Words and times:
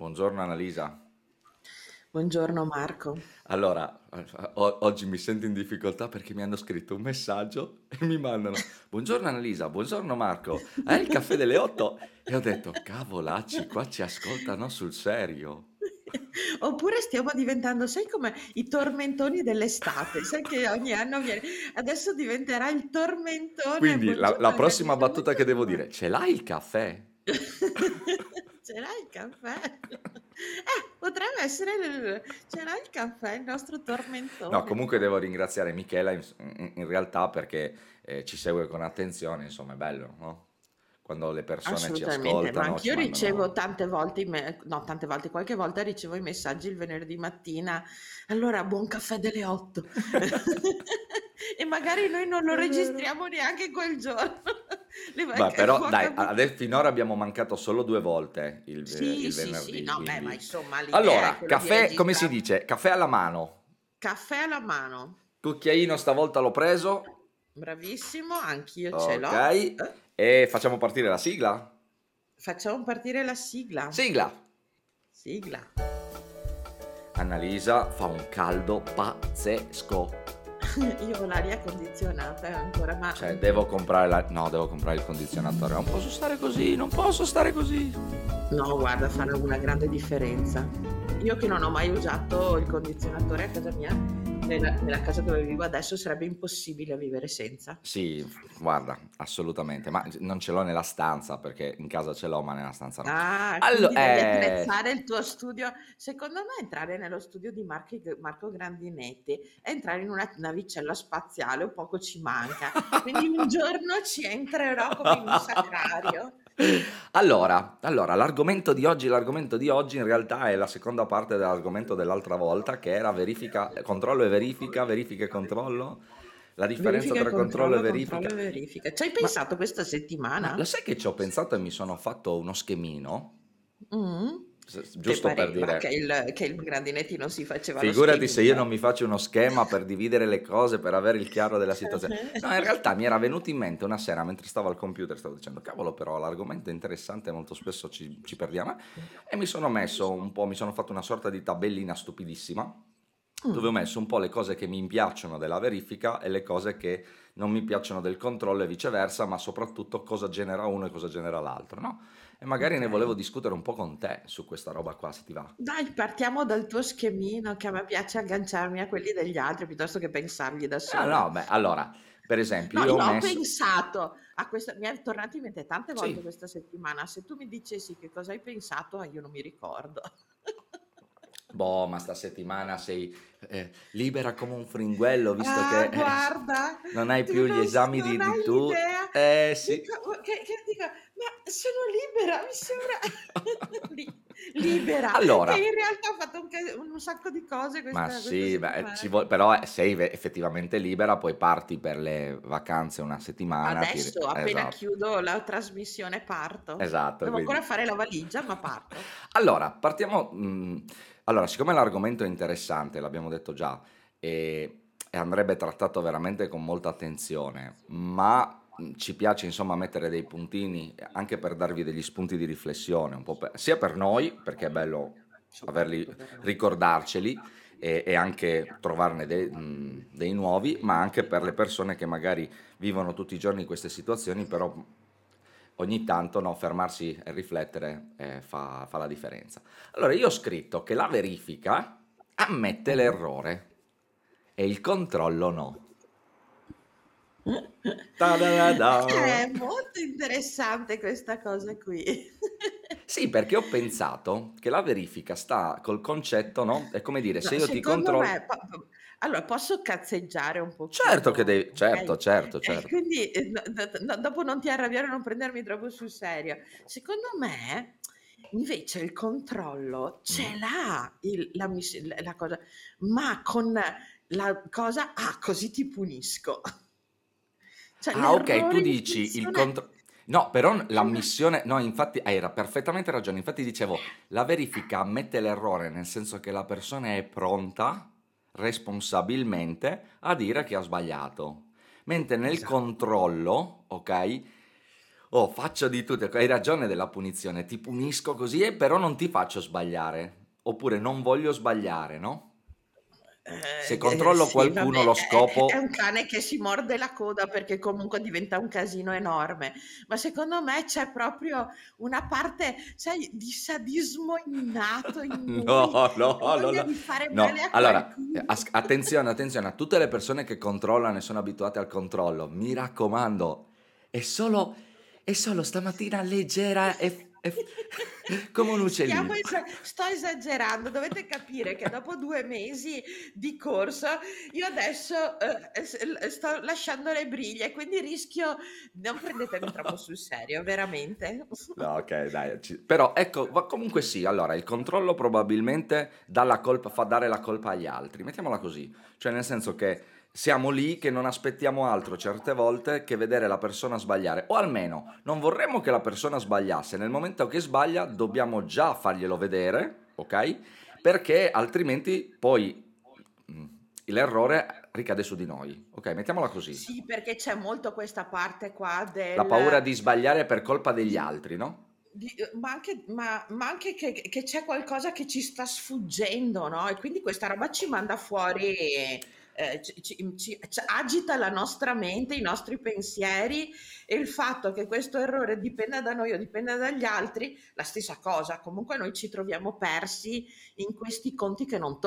Buongiorno 0.00 0.40
Annalisa. 0.40 0.98
Buongiorno 2.10 2.64
Marco. 2.64 3.20
Allora, 3.48 4.00
o- 4.54 4.78
oggi 4.80 5.04
mi 5.04 5.18
sento 5.18 5.44
in 5.44 5.52
difficoltà 5.52 6.08
perché 6.08 6.32
mi 6.32 6.40
hanno 6.40 6.56
scritto 6.56 6.94
un 6.94 7.02
messaggio 7.02 7.80
e 7.90 8.06
mi 8.06 8.16
mandano 8.16 8.56
Buongiorno 8.88 9.28
Annalisa, 9.28 9.68
buongiorno 9.68 10.16
Marco, 10.16 10.58
hai 10.86 11.02
il 11.02 11.08
caffè 11.08 11.36
delle 11.36 11.58
8? 11.58 11.98
E 12.24 12.34
ho 12.34 12.40
detto, 12.40 12.72
cavolacci, 12.82 13.66
qua 13.66 13.86
ci 13.90 14.00
ascoltano 14.00 14.70
sul 14.70 14.94
serio. 14.94 15.74
Oppure 16.60 17.02
stiamo 17.02 17.32
diventando, 17.34 17.86
sai 17.86 18.08
come 18.08 18.32
i 18.54 18.68
tormentoni 18.68 19.42
dell'estate, 19.42 20.24
sai 20.24 20.40
che 20.40 20.66
ogni 20.66 20.94
anno 20.94 21.20
viene, 21.20 21.42
adesso 21.74 22.14
diventerà 22.14 22.70
il 22.70 22.88
tormentone. 22.88 23.76
Quindi 23.76 24.14
la, 24.14 24.14
Buongiorno 24.14 24.48
la 24.48 24.54
prossima 24.54 24.94
Annalisa, 24.94 25.08
battuta 25.08 25.34
che 25.34 25.44
devo 25.44 25.66
buongiorno 25.66 25.88
dire, 25.88 25.90
ce 25.90 26.08
l'hai 26.08 26.32
il 26.32 26.42
caffè? 26.42 27.08
l'hai 28.78 29.02
il 29.02 29.08
caffè? 29.10 29.78
Eh, 30.40 30.96
potrebbe 30.98 31.42
essere, 31.42 31.72
il- 31.74 32.22
ce 32.46 32.64
l'hai 32.64 32.80
il 32.82 32.88
caffè, 32.88 33.34
il 33.34 33.42
nostro 33.42 33.76
No, 33.76 33.82
tormentone. 33.84 34.64
comunque 34.64 34.98
devo 34.98 35.18
ringraziare 35.18 35.72
Michela 35.72 36.12
in, 36.12 36.22
in- 36.76 36.86
realtà 36.86 37.28
perché 37.28 37.76
eh, 38.02 38.24
ci 38.24 38.36
segue 38.36 38.66
con 38.66 38.82
attenzione, 38.82 39.44
insomma 39.44 39.74
è 39.74 39.76
bello, 39.76 40.14
no? 40.18 40.46
Quando 41.02 41.30
le 41.32 41.42
persone 41.44 41.92
ci 41.92 42.04
ma 42.04 42.06
ascoltano, 42.06 42.78
ci 42.78 42.90
anch'io 42.90 42.94
ricevo 42.94 43.36
mandano... 43.38 43.52
tante 43.52 43.86
volte, 43.86 44.20
i 44.22 44.24
me- 44.26 44.58
no, 44.64 44.82
tante 44.84 45.06
volte, 45.06 45.30
qualche 45.30 45.54
volta 45.56 45.82
ricevo 45.82 46.14
i 46.14 46.20
messaggi 46.20 46.68
il 46.68 46.76
venerdì 46.76 47.16
mattina, 47.16 47.82
allora 48.28 48.64
buon 48.64 48.86
caffè 48.86 49.18
delle 49.18 49.44
8. 49.44 49.84
E 51.58 51.64
magari 51.64 52.08
noi 52.08 52.26
non 52.26 52.44
lo 52.44 52.54
registriamo 52.54 53.26
neanche 53.26 53.70
quel 53.70 53.98
giorno. 53.98 54.42
Manca- 55.26 55.50
però 55.50 55.88
dai, 55.88 56.12
adesso 56.14 56.54
finora 56.56 56.88
abbiamo 56.88 57.14
mancato 57.14 57.56
solo 57.56 57.82
due 57.82 58.00
volte 58.00 58.62
il, 58.66 58.86
Sì, 58.86 59.24
il 59.26 59.32
sì, 59.32 59.40
sì, 59.42 59.44
venerdì, 59.44 59.82
no, 59.82 60.00
beh, 60.00 60.20
ma 60.20 60.32
insomma 60.32 60.78
Allora, 60.90 61.38
caffè, 61.46 61.94
come 61.94 62.12
si 62.14 62.28
dice? 62.28 62.64
Caffè 62.64 62.90
alla 62.90 63.06
mano. 63.06 63.62
Caffè 63.98 64.38
alla 64.38 64.60
mano, 64.60 65.18
Cucchiaino 65.40 65.96
stavolta 65.96 66.40
l'ho 66.40 66.50
preso, 66.50 67.02
bravissimo, 67.52 68.34
anch'io 68.34 68.98
ce 68.98 69.18
l'ho. 69.18 69.28
ok. 69.28 69.74
E 70.14 70.48
facciamo 70.50 70.76
partire 70.76 71.08
la 71.08 71.18
sigla? 71.18 71.72
Facciamo 72.36 72.82
partire 72.84 73.22
la 73.22 73.34
sigla. 73.34 73.90
Sigla! 73.90 74.30
Sigla. 75.10 75.72
Annalisa 77.14 77.90
fa 77.90 78.06
un 78.06 78.26
caldo 78.30 78.82
pazzesco. 78.94 80.39
Io 81.06 81.18
ho 81.18 81.26
l'aria 81.26 81.58
condizionata 81.58 82.46
ancora, 82.48 82.94
ma 82.96 83.12
Cioè, 83.12 83.36
devo 83.36 83.66
comprare 83.66 84.08
la... 84.08 84.26
No, 84.30 84.48
devo 84.48 84.68
comprare 84.68 84.96
il 84.96 85.04
condizionatore. 85.04 85.74
Non 85.74 85.84
posso 85.84 86.08
stare 86.08 86.38
così, 86.38 86.76
non 86.76 86.88
posso 86.88 87.24
stare 87.24 87.52
così. 87.52 87.92
no, 88.50 88.78
guarda, 88.78 89.08
farà 89.08 89.36
una 89.36 89.56
grande 89.56 89.88
differenza. 89.88 90.66
Io 91.22 91.36
che 91.36 91.46
non 91.46 91.62
ho 91.62 91.70
mai 91.70 91.90
usato 91.90 92.56
il 92.56 92.66
condizionatore 92.66 93.44
a 93.44 93.48
casa 93.48 93.70
mia, 93.72 93.94
nella, 94.50 94.70
nella 94.80 95.00
casa 95.00 95.20
dove 95.20 95.44
vivo 95.44 95.62
adesso 95.62 95.96
sarebbe 95.96 96.24
impossibile 96.24 96.96
vivere 96.96 97.28
senza. 97.28 97.78
Sì, 97.82 98.26
guarda, 98.58 98.98
assolutamente. 99.18 99.90
Ma 99.90 100.04
non 100.18 100.40
ce 100.40 100.50
l'ho 100.50 100.62
nella 100.62 100.82
stanza, 100.82 101.38
perché 101.38 101.76
in 101.78 101.86
casa 101.86 102.12
ce 102.12 102.26
l'ho, 102.26 102.42
ma 102.42 102.54
nella 102.54 102.72
stanza 102.72 103.02
no. 103.02 103.10
Ah, 103.10 103.56
Allo- 103.58 103.88
quindi 103.88 103.94
devi 103.94 104.20
eh, 104.20 104.22
attrezzare 104.22 104.90
il 104.90 105.04
tuo 105.04 105.22
studio. 105.22 105.72
Secondo 105.96 106.40
me 106.40 106.62
entrare 106.62 106.98
nello 106.98 107.20
studio 107.20 107.52
di 107.52 107.62
Marco, 107.62 107.96
Marco 108.20 108.50
Grandinetti 108.50 109.38
è 109.62 109.70
entrare 109.70 110.02
in 110.02 110.10
una 110.10 110.28
navicella 110.38 110.94
spaziale, 110.94 111.64
un 111.64 111.72
poco 111.72 111.98
ci 111.98 112.20
manca. 112.20 112.72
Quindi 113.02 113.28
un 113.28 113.46
giorno 113.46 114.02
ci 114.04 114.24
entrerò 114.24 114.96
come 114.96 115.12
in 115.12 115.28
un 115.28 115.38
sacrario. 115.38 116.32
Allora, 117.12 117.78
allora, 117.80 118.14
l'argomento 118.14 118.72
di 118.74 118.84
oggi, 118.84 119.08
l'argomento 119.08 119.56
di 119.56 119.70
oggi 119.70 119.96
in 119.96 120.04
realtà 120.04 120.50
è 120.50 120.56
la 120.56 120.66
seconda 120.66 121.06
parte 121.06 121.36
dell'argomento 121.36 121.94
dell'altra 121.94 122.36
volta, 122.36 122.78
che 122.78 122.90
era 122.90 123.10
verifica, 123.12 123.72
controllo 123.82 124.24
e 124.24 124.28
verifica, 124.28 124.39
verifica 124.40 125.24
e 125.24 125.28
controllo. 125.28 126.02
La 126.54 126.66
differenza 126.66 127.14
Verifica 127.14 127.20
e 127.20 127.24
tra 127.24 127.32
controllo 127.32 127.76
e 127.76 127.80
controllo, 127.80 127.80
verifica. 127.80 128.18
controllo 128.18 128.28
e 128.28 128.34
verifica. 128.34 128.92
Ci 128.92 129.04
hai 129.04 129.12
Ma, 129.18 129.30
pensato 129.30 129.54
questa 129.54 129.84
ma 130.36 130.52
settimana? 130.52 130.56
lo 130.56 130.64
sai 130.64 130.82
che 130.82 130.96
ci 130.96 131.06
ho 131.06 131.14
pensato 131.14 131.54
e 131.54 131.58
mi 131.58 131.70
sono 131.70 131.96
fatto 131.96 132.38
uno 132.38 132.52
schemino? 132.52 133.38
Mm? 133.94 134.48
S- 134.66 134.96
Che 135.02 135.18
Giusto 135.18 135.32
per 135.32 135.52
pareva 135.52 135.76
che 135.76 135.88
dire, 135.90 135.90
il, 135.90 136.32
che 136.34 136.44
il 136.44 136.54
Grandinetti 136.56 137.16
non 137.16 137.30
si 137.30 137.44
faceva 137.44 137.82
figurati 137.82 138.28
se 138.28 138.42
io 138.42 138.54
non 138.54 138.68
mi 138.68 138.76
faccio 138.78 139.04
uno 139.06 139.16
schema 139.16 139.66
per 139.66 139.84
dividere 139.86 140.26
le 140.26 140.42
cose, 140.42 140.78
per 140.78 140.92
avere 140.94 141.16
il 141.18 141.28
chiaro 141.28 141.56
della 141.56 141.74
situazione. 141.74 142.14
No, 142.40 142.52
in 142.54 142.60
realtà 142.60 142.94
mi 142.94 143.04
era 143.04 143.16
venuto 143.18 143.48
in 143.50 143.56
mente 143.56 143.84
una 143.84 143.96
sera 143.96 144.22
mentre 144.22 144.46
stavo 144.46 144.68
al 144.68 144.76
computer, 144.76 145.16
stavo 145.18 145.34
dicendo, 145.36 145.60
cavolo, 145.62 145.94
però 145.94 146.18
l'argomento 146.18 146.68
è 146.68 146.72
interessante, 146.72 147.32
molto 147.32 147.54
spesso 147.54 147.88
ci, 147.88 148.20
ci 148.24 148.36
perdiamo. 148.36 148.76
E 149.26 149.36
mi 149.36 149.46
sono 149.46 149.68
messo 149.70 150.12
un 150.12 150.30
po', 150.32 150.44
mi 150.46 150.54
sono 150.54 150.72
fatto 150.72 150.92
una 150.92 151.02
sorta 151.02 151.30
di 151.30 151.42
tabellina 151.42 151.94
stupidissima, 151.94 152.84
dove 153.48 153.68
ho 153.68 153.72
messo 153.72 153.98
un 153.98 154.06
po' 154.06 154.18
le 154.18 154.28
cose 154.28 154.54
che 154.54 154.66
mi 154.66 154.86
piacciono 154.86 155.38
della 155.38 155.58
verifica 155.58 156.20
e 156.20 156.28
le 156.28 156.42
cose 156.42 156.76
che 156.76 157.04
non 157.34 157.50
mi 157.50 157.62
piacciono 157.62 158.00
del 158.00 158.16
controllo 158.16 158.62
e 158.62 158.66
viceversa, 158.66 159.26
ma 159.26 159.38
soprattutto 159.38 160.02
cosa 160.02 160.28
genera 160.28 160.66
uno 160.66 160.86
e 160.86 160.90
cosa 160.90 161.08
genera 161.08 161.40
l'altro, 161.40 161.80
no? 161.80 162.00
E 162.38 162.44
magari 162.44 162.78
ne 162.78 162.86
volevo 162.88 163.14
discutere 163.14 163.54
un 163.54 163.62
po' 163.62 163.74
con 163.74 163.98
te 163.98 164.22
su 164.26 164.44
questa 164.44 164.72
roba 164.72 164.94
qua, 164.94 165.12
se 165.12 165.22
ti 165.24 165.32
va. 165.32 165.54
Dai, 165.54 165.92
partiamo 165.92 166.44
dal 166.44 166.66
tuo 166.66 166.82
schemino, 166.82 167.54
che 167.54 167.68
a 167.68 167.70
me 167.70 167.84
piace 167.84 168.18
agganciarmi 168.18 168.80
a 168.80 168.88
quelli 168.88 169.12
degli 169.12 169.38
altri 169.38 169.66
piuttosto 169.66 170.00
che 170.00 170.10
pensarli 170.10 170.66
da 170.66 170.80
Ah, 170.92 171.04
sola. 171.04 171.06
no, 171.06 171.30
beh, 171.30 171.46
allora, 171.46 171.90
per 172.26 172.38
esempio, 172.38 172.78
No, 172.78 172.82
io 172.82 172.94
ho 172.94 173.00
ho 173.00 173.02
messo... 173.02 173.40
pensato 173.44 174.14
a 174.34 174.48
questo, 174.48 174.74
mi 174.78 174.86
è 174.86 175.02
tornato 175.02 175.36
in 175.36 175.42
mente 175.42 175.66
tante 175.66 175.92
volte 175.92 176.20
Sì, 176.20 176.22
questa 176.22 176.46
settimana. 176.46 177.04
Se 177.06 177.24
tu 177.24 177.34
mi 177.34 177.48
dicessi 177.48 177.96
che 177.96 178.10
cosa 178.10 178.32
hai 178.32 178.40
pensato, 178.42 179.02
io 179.04 179.20
non 179.20 179.30
mi 179.30 179.40
ricordo. 179.42 180.00
Boh, 181.52 181.86
ma 181.86 181.98
sta 181.98 182.14
settimana 182.14 182.76
sei 182.78 183.14
eh, 183.48 183.70
libera 183.92 184.34
come 184.34 184.54
un 184.54 184.66
fringuello, 184.66 185.34
visto 185.34 185.60
Ah, 185.60 185.68
che 185.68 185.84
eh, 185.84 185.90
guarda, 185.90 186.80
non 186.94 187.10
hai 187.10 187.24
più 187.24 187.44
gli 187.46 187.50
non, 187.50 187.60
esami 187.60 188.00
di, 188.02 188.16
di 188.16 188.42
tu. 188.44 188.70
Eh 189.12 189.52
sì. 189.54 189.80
Dico, 189.80 190.10
che, 190.22 190.42
che 190.44 190.62
dico, 190.66 190.84
ma 190.84 191.50
sono 191.50 191.76
libera, 191.90 192.42
mi 192.42 192.52
sembra 192.52 192.98
Li- 193.94 194.22
libera, 194.54 195.10
che 195.10 195.16
Allora, 195.18 195.56
in 195.56 195.74
realtà 195.74 196.10
ho 196.10 196.16
fatto 196.18 196.40
un, 196.40 196.90
un 196.92 197.00
sacco 197.00 197.30
di 197.30 197.44
cose 197.44 197.82
ma 197.90 198.08
questa, 198.08 198.20
questa 198.20 198.28
sì, 198.28 198.58
beh, 198.58 199.08
vuole, 199.08 199.26
però 199.26 199.54
eh, 199.54 199.66
sei 199.66 199.92
effettivamente 200.00 200.78
libera, 200.78 201.16
poi 201.18 201.34
parti 201.36 201.78
per 201.78 201.98
le 201.98 202.38
vacanze 202.42 203.02
una 203.02 203.18
settimana. 203.18 203.80
Ti... 203.80 203.98
Adesso, 203.98 204.26
appena 204.26 204.60
Esatto, 204.62 204.76
chiudo 204.76 205.20
la 205.20 205.40
trasmissione, 205.42 206.20
parto. 206.22 206.78
esatto, 206.78 207.24
Devo 207.24 207.36
quindi... 207.36 207.52
ancora 207.52 207.62
fare 207.62 207.84
la 207.84 207.94
valigia, 207.94 208.42
ma 208.42 208.56
parto. 208.56 208.96
Allora, 209.32 209.70
partiamo... 209.70 210.30
mh, 210.32 210.84
allora, 211.30 211.46
siccome 211.46 211.72
l'argomento 211.72 212.24
è 212.24 212.26
interessante, 212.26 212.98
l'abbiamo 212.98 213.28
detto 213.28 213.52
già, 213.52 213.80
e, 214.18 214.80
e 215.08 215.16
andrebbe 215.16 215.56
trattato 215.56 216.02
veramente 216.02 216.48
con 216.48 216.64
molta 216.64 216.88
attenzione, 216.88 217.76
ma 217.86 218.62
ci 218.96 219.14
piace 219.14 219.46
insomma 219.46 219.76
mettere 219.76 220.08
dei 220.08 220.24
puntini 220.24 220.94
anche 221.12 221.38
per 221.38 221.54
darvi 221.54 221.84
degli 221.84 222.02
spunti 222.02 222.36
di 222.36 222.44
riflessione, 222.46 223.22
per- 223.22 223.52
sia 223.54 223.76
per 223.76 223.94
noi, 223.94 224.36
perché 224.42 224.66
è 224.66 224.70
bello 224.70 225.14
averli, 225.66 226.06
ricordarceli 226.40 227.38
e, 227.78 228.02
e 228.04 228.14
anche 228.14 228.76
trovarne 228.80 229.26
dei, 229.26 229.48
mh, 229.48 230.08
dei 230.12 230.32
nuovi, 230.32 230.78
ma 230.80 231.00
anche 231.00 231.22
per 231.22 231.42
le 231.42 231.52
persone 231.52 231.94
che 231.94 232.06
magari 232.06 232.50
vivono 232.78 233.14
tutti 233.14 233.34
i 233.34 233.38
giorni 233.38 233.64
queste 233.64 233.88
situazioni, 233.88 234.46
però 234.46 234.74
ogni 235.80 236.04
tanto 236.04 236.40
no, 236.40 236.54
fermarsi 236.54 237.18
e 237.22 237.32
riflettere 237.32 238.12
eh, 238.16 238.40
fa, 238.40 238.86
fa 238.88 238.98
la 238.98 239.06
differenza. 239.06 239.60
Allora, 239.92 240.12
io 240.12 240.26
ho 240.26 240.30
scritto 240.30 240.82
che 240.82 240.94
la 240.94 241.08
verifica 241.08 241.98
ammette 242.34 242.94
l'errore 242.94 243.68
e 244.54 244.64
il 244.66 244.80
controllo 244.80 245.50
no. 245.50 245.84
Ta-da-da-da. 248.16 249.06
È 249.06 249.50
molto 249.54 249.98
interessante 249.98 250.98
questa 250.98 251.40
cosa 251.40 251.76
qui. 251.76 252.04
Sì, 253.10 253.28
perché 253.28 253.56
ho 253.56 253.62
pensato 253.68 254.54
che 254.60 254.70
la 254.70 254.82
verifica 254.82 255.34
sta 255.34 255.80
col 255.82 256.00
concetto, 256.00 256.62
no? 256.62 256.90
È 256.92 257.02
come 257.02 257.20
dire, 257.20 257.40
se 257.40 257.56
No, 257.56 257.64
io 257.64 257.68
ti 257.68 257.80
controllo... 257.80 258.20
me, 258.20 258.46
allora 259.20 259.42
posso 259.44 259.82
cazzeggiare 259.82 260.60
un 260.60 260.74
Certo 260.88 261.30
che 261.30 261.42
pochino, 261.42 261.44
devi... 261.44 261.70
Certo, 261.74 262.18
ok? 262.18 262.18
certo, 262.18 262.60
E 262.60 262.60
certo. 262.60 262.88
quindi 262.88 263.30
eh, 263.30 263.50
no- 263.50 263.62
no- 263.74 263.90
no, 264.14 264.16
dopo 264.16 264.42
non 264.42 264.60
ti 264.60 264.68
arrabbiare, 264.70 265.06
non 265.06 265.22
prendermi 265.22 265.62
troppo 265.62 265.90
sul 265.90 266.10
serio. 266.10 266.58
Secondo 266.84 267.28
me, 267.38 267.98
invece, 268.52 269.00
il 269.00 269.12
controllo 269.12 270.20
ce 270.24 270.42
Mm. 270.42 270.58
l'ha 270.58 271.16
il- 271.22 271.50
la, 271.54 271.68
miss- 271.68 272.00
la 272.22 272.34
cosa, 272.34 272.58
ma 273.00 273.40
con 273.42 273.72
la 274.28 274.62
cosa, 274.70 275.12
ah, 275.14 275.38
così 275.40 275.70
ti 275.70 275.86
punisco. 275.88 276.60
Cioè, 278.00 278.14
Ah, 278.14 278.32
ok, 278.32 278.66
tu 278.68 278.80
di 278.80 278.80
dici 278.80 279.36
il 279.36 279.50
controllo... 279.50 279.94
No, 280.26 280.50
però 280.50 280.84
è 280.94 281.04
una... 281.06 281.28
l'ammissione... 281.28 281.62
No, 281.64 281.78
infatti 281.80 282.20
hai 282.22 282.38
ra- 282.38 282.50
perfettamente 282.50 283.10
ragione. 283.10 283.38
Infatti 283.38 283.64
dicevo, 283.64 284.04
la 284.28 284.44
verifica 284.44 285.00
ammette 285.00 285.40
l'errore, 285.40 285.90
nel 285.90 286.06
senso 286.06 286.38
che 286.40 286.50
la 286.52 286.64
persona 286.64 287.16
è 287.16 287.22
pronta 287.24 288.10
responsabilmente 288.52 290.16
a 290.20 290.34
dire 290.34 290.64
che 290.64 290.74
ha 290.76 290.80
sbagliato. 290.80 291.68
Mentre 292.04 292.36
nel 292.36 292.62
Esatto. 292.62 292.62
controllo, 292.62 293.84
ok, 293.88 294.42
Oh, 295.32 295.48
faccio 295.48 295.88
di 295.88 296.02
tutto. 296.04 296.24
Hai 296.26 296.46
ragione 296.46 296.86
della 296.86 297.08
punizione. 297.08 297.64
Ti 297.64 297.78
punisco 297.78 298.34
così, 298.34 298.62
e 298.62 298.74
però 298.74 298.98
non 298.98 299.16
ti 299.16 299.28
faccio 299.28 299.60
sbagliare. 299.60 300.56
Oppure 300.62 300.98
non 300.98 301.22
voglio 301.22 301.52
sbagliare, 301.52 302.18
no? 302.18 302.49
Se 303.78 303.94
Eh, 303.94 303.94
eh, 303.94 303.96
controllo 303.98 304.44
sì, 304.44 304.52
qualcuno 304.52 304.98
vabbè, 304.98 305.04
lo 305.04 305.12
è, 305.12 305.14
è- 305.14 305.18
è 305.18 305.26
scopo. 305.26 305.66
un 305.78 305.90
cane 305.90 306.26
che 306.26 306.40
si 306.40 306.58
morde 306.58 306.96
la 306.96 307.12
coda 307.12 307.46
perché 307.46 307.78
comunque 307.78 308.20
diventa 308.20 308.58
un 308.58 308.68
casino 308.68 309.12
enorme, 309.12 309.72
ma 310.08 310.16
secondo 310.16 310.62
me 310.62 310.84
c'è 310.84 311.10
proprio 311.10 311.68
una 311.96 312.26
parte, 312.26 312.76
sai, 312.96 313.28
di 313.32 313.50
sadismo 313.50 314.34
innato 314.46 315.22
in 315.22 315.44
noi, 315.64 315.64
No, 315.64 316.12
no, 316.16 316.38
no, 316.40 316.70
no. 316.70 316.82
di 316.84 316.94
fare 316.94 317.28
No, 317.30 317.46
male 317.46 317.62
a 317.62 317.68
allora, 317.72 318.14
eh, 318.32 318.42
as- 318.46 318.66
attenzione, 318.70 319.30
attenzione 319.30 319.66
a 319.68 319.72
tutte 319.72 319.98
le 319.98 320.08
persone 320.08 320.44
che 320.44 320.58
controllano 320.58 321.18
e 321.18 321.20
sono 321.20 321.38
abituate 321.38 321.78
al 321.78 321.86
controllo. 321.88 322.48
Mi 322.48 322.72
raccomando, 322.74 323.66
è 324.10 324.20
solo, 324.20 324.74
è 325.24 325.32
solo 325.32 325.62
stamattina 325.62 326.22
leggera 326.22 326.96
e, 326.96 327.29
come 328.52 328.70
un 328.70 328.80
uccellino. 328.80 329.32
esa- 329.34 329.64
sto 329.82 330.04
esagerando, 330.04 330.90
dovete 330.90 331.26
capire 331.26 331.74
che 331.74 331.88
dopo 331.88 332.16
due 332.16 332.42
mesi 332.44 333.02
di 333.34 333.56
corso 333.56 334.06
io 334.52 334.66
adesso 334.66 335.14
eh, 335.40 336.30
sto 336.30 336.60
lasciando 336.60 337.12
le 337.12 337.26
briglie, 337.26 337.72
quindi 337.72 338.00
rischio, 338.00 338.56
non 338.94 339.18
prendetemi 339.18 339.70
troppo 339.72 339.96
sul 339.96 340.16
serio, 340.18 340.62
veramente. 340.62 341.46
No, 341.76 341.96
ok, 341.96 342.24
dai. 342.30 342.60
ci- 342.60 342.78
Però 342.78 343.14
ecco, 343.14 343.48
comunque 343.66 344.02
sì, 344.02 344.24
allora 344.24 344.54
il 344.54 344.64
controllo 344.64 345.14
probabilmente 345.14 346.10
dà 346.26 346.42
la 346.42 346.60
colpa, 346.60 346.88
fa 346.90 347.04
dare 347.04 347.28
la 347.28 347.40
colpa 347.40 347.70
agli 347.70 347.86
altri, 347.86 348.22
mettiamola 348.22 348.58
così, 348.58 348.92
cioè 349.16 349.32
nel 349.32 349.44
senso 349.44 349.74
che 349.74 350.02
siamo 350.32 350.70
lì 350.70 350.98
che 350.98 351.10
non 351.10 351.26
aspettiamo 351.26 351.86
altro 351.86 352.16
certe 352.16 352.52
volte 352.52 353.04
che 353.04 353.16
vedere 353.16 353.48
la 353.48 353.58
persona 353.58 353.98
sbagliare, 353.98 354.44
o 354.48 354.54
almeno 354.54 355.16
non 355.24 355.40
vorremmo 355.40 355.80
che 355.80 355.90
la 355.90 356.00
persona 356.00 356.38
sbagliasse, 356.38 356.96
nel 356.96 357.10
momento 357.10 357.46
che 357.46 357.60
sbaglia 357.60 358.04
dobbiamo 358.04 358.64
già 358.64 358.94
farglielo 358.94 359.36
vedere, 359.36 360.06
ok? 360.14 360.58
Perché 361.02 361.50
altrimenti 361.50 362.34
poi 362.38 362.94
mm, 363.50 363.64
l'errore 364.06 364.88
ricade 364.92 365.22
su 365.22 365.34
di 365.34 365.46
noi, 365.46 365.88
ok? 365.94 366.14
Mettiamola 366.14 366.48
così. 366.48 366.74
Sì, 366.74 367.02
perché 367.04 367.34
c'è 367.34 367.54
molto 367.54 367.92
questa 367.92 368.24
parte 368.24 368.72
qua 368.72 369.10
La 369.34 369.44
paura 369.44 369.80
del... 369.80 369.82
di 369.82 369.94
sbagliare 369.94 370.44
per 370.46 370.62
colpa 370.62 370.92
degli 370.92 371.16
altri, 371.16 371.56
no? 371.56 371.88
di- 372.12 372.34
ma 372.54 372.72
anche, 372.72 373.04
ma, 373.08 373.44
ma 373.50 373.68
anche 373.68 373.94
che, 373.94 374.12
che 374.12 374.42
c'è 374.42 374.64
qualcosa 374.64 375.12
che 375.12 375.26
ci 375.26 375.40
sta 375.40 375.64
sfuggendo, 375.64 376.68
no? 376.68 376.88
E 376.88 376.96
quindi 376.96 377.20
questa 377.20 377.46
roba 377.46 377.70
ci 377.70 377.86
manda 377.86 378.16
fuori, 378.16 378.74
eh, 379.60 379.82
ci, 379.82 380.00
ci- 380.02 380.36
ci- 380.36 380.58
agita 380.86 381.36
la 381.36 381.50
nostra 381.50 381.94
mente, 381.94 382.34
i 382.34 382.40
nostri 382.40 382.78
pensieri 382.80 383.70
e 384.06 384.16
il 384.16 384.26
fatto 384.28 384.72
che 384.72 384.86
questo 384.86 385.18
errore 385.18 385.58
dipenda 385.60 386.00
da 386.00 386.12
noi 386.12 386.32
o 386.32 386.38
dipenda 386.38 386.76
dagli 386.76 387.04
altri, 387.04 387.58
la 387.74 387.82
stessa 387.82 388.18
cosa. 388.18 388.60
Comunque 388.60 388.96
noi 388.96 389.12
ci 389.12 389.28
troviamo 389.28 389.76
persi 389.76 390.46
in 390.76 390.94
questi 390.94 391.34
conti 391.34 391.66
che 391.66 391.78
non 391.78 391.98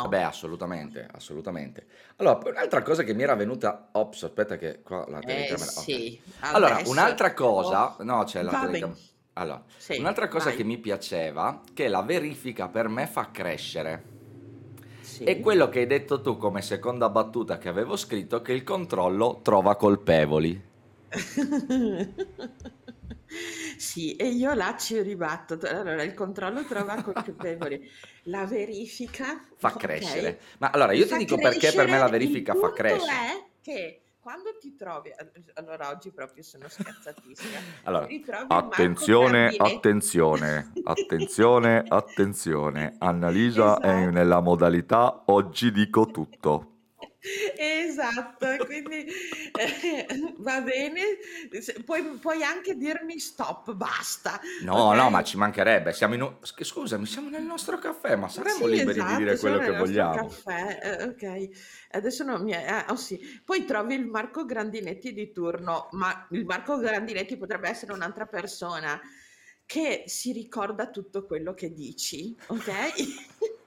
Beh, 0.00 0.22
tornano. 0.22 0.24
assolutamente, 0.24 1.06
assolutamente. 1.10 1.86
Allora, 2.16 2.38
un'altra 2.48 2.82
cosa 2.82 3.02
che 3.02 3.14
mi 3.14 3.22
era 3.22 3.34
venuta... 3.34 3.90
Ops, 3.92 4.22
aspetta 4.24 4.56
che 4.56 4.80
qua 4.82 5.04
la 5.08 5.22
Eh 5.22 5.24
telecamera... 5.24 5.70
Ok. 5.76 5.82
sì, 5.82 6.20
Allora, 6.40 6.76
adesso... 6.76 6.90
un'altra 6.90 7.30
oh, 7.30 7.34
cosa... 7.34 7.96
No, 8.00 8.24
c'è 8.24 8.42
la 8.42 8.54
telecamera... 8.54 8.98
Allora, 9.34 9.64
Sì, 9.76 9.96
un'altra 9.98 10.28
cosa 10.28 10.52
che 10.52 10.64
vai. 10.64 10.64
mi 10.64 10.78
piaceva, 10.78 11.60
che 11.72 11.88
la 11.88 12.02
verifica 12.02 12.68
per 12.68 12.88
me 12.88 13.06
fa 13.06 13.30
crescere. 13.30 14.17
E 15.22 15.36
Sì. 15.36 15.40
quello 15.40 15.68
che 15.68 15.78
hai 15.78 15.86
detto 15.86 16.20
tu 16.20 16.36
come 16.36 16.60
seconda 16.60 17.08
battuta 17.08 17.56
che 17.58 17.68
avevo 17.68 17.96
scritto, 17.96 18.42
che 18.42 18.52
il 18.52 18.64
controllo 18.64 19.40
trova 19.42 19.76
colpevoli. 19.76 20.60
Sì, 23.78 24.16
e 24.16 24.28
io 24.28 24.54
là 24.54 24.76
ci 24.76 25.00
ribatto. 25.02 25.58
Allora, 25.62 26.02
il 26.02 26.14
controllo 26.14 26.64
trova 26.64 27.00
colpevoli, 27.02 27.80
la 28.24 28.46
verifica, 28.46 29.46
Fa 29.56 29.74
ok, 29.74 29.76
crescere. 29.76 30.40
Ma 30.58 30.70
allora, 30.70 30.92
io 30.92 31.06
ti 31.06 31.16
dico 31.16 31.38
perché 31.38 31.72
per 31.74 31.86
me 31.88 31.98
la 31.98 32.08
verifica 32.08 32.54
fa 32.54 32.72
crescere. 32.72 33.26
è 33.26 33.50
che 33.60 34.07
quando 34.28 34.50
ti 34.60 34.74
trovi, 34.74 35.08
allora 35.54 35.88
oggi 35.88 36.12
proprio 36.12 36.42
sono 36.42 36.68
scazzatissima, 36.68 37.56
ti 37.80 37.80
Allora, 37.84 38.06
attenzione, 38.48 39.54
attenzione, 39.56 40.70
attenzione, 40.84 41.84
attenzione. 41.88 42.96
Annalisa 42.98 43.80
è 43.80 43.88
Esatto. 43.88 44.10
nella 44.10 44.40
modalità 44.40 45.22
oggi 45.28 45.72
dico 45.72 46.10
tutto. 46.10 46.77
Esatto, 47.20 48.48
e 48.48 48.64
quindi 48.64 49.06
eh, 49.52 50.06
va 50.38 50.60
bene, 50.60 51.02
se- 51.60 51.82
puoi, 51.84 52.02
puoi 52.18 52.42
anche 52.44 52.76
dirmi 52.76 53.18
stop, 53.18 53.72
basta, 53.74 54.40
No, 54.60 54.92
no, 54.94 55.08
ma 55.10 55.22
ok? 55.22 55.24
ci 55.24 55.36
mancherebbe. 55.36 55.92
Siamo 55.92 56.14
in 56.14 56.36
Scusami, 56.42 57.06
siamo 57.06 57.28
nel 57.28 57.42
nostro 57.44 57.78
caffè, 57.78 58.16
ma 58.16 58.28
saremmo 58.28 58.66
Sì, 58.66 58.66
liberi 58.66 59.04
di 59.04 59.14
esatto, 59.14 59.16
dire 59.16 59.36
quello 59.38 59.58
nel 59.58 59.70
che 59.70 59.72
nostro 59.72 60.08
vogliamo. 60.10 60.42
caffè, 60.48 60.78
eh, 60.82 61.04
ok. 61.04 61.48
Adesso 61.90 62.24
non 62.24 62.42
mi 62.42 62.52
è... 62.52 62.64
ah, 62.66 62.86
oh 62.90 62.96
sì. 62.96 63.18
Poi 63.44 63.64
trovi 63.64 63.94
il 63.94 64.06
Marco 64.06 64.44
Grandinetti 64.44 65.12
di 65.12 65.32
turno, 65.32 65.88
ma 65.92 66.26
il 66.30 66.44
Marco 66.44 66.78
Grandinetti 66.78 67.36
potrebbe 67.36 67.68
essere 67.68 67.92
un'altra 67.92 68.26
persona 68.26 68.98
che 69.66 70.04
si 70.06 70.32
ricorda 70.32 70.88
tutto 70.90 71.26
quello 71.26 71.52
che 71.52 71.72
dici, 71.74 72.34
ok? 72.46 72.70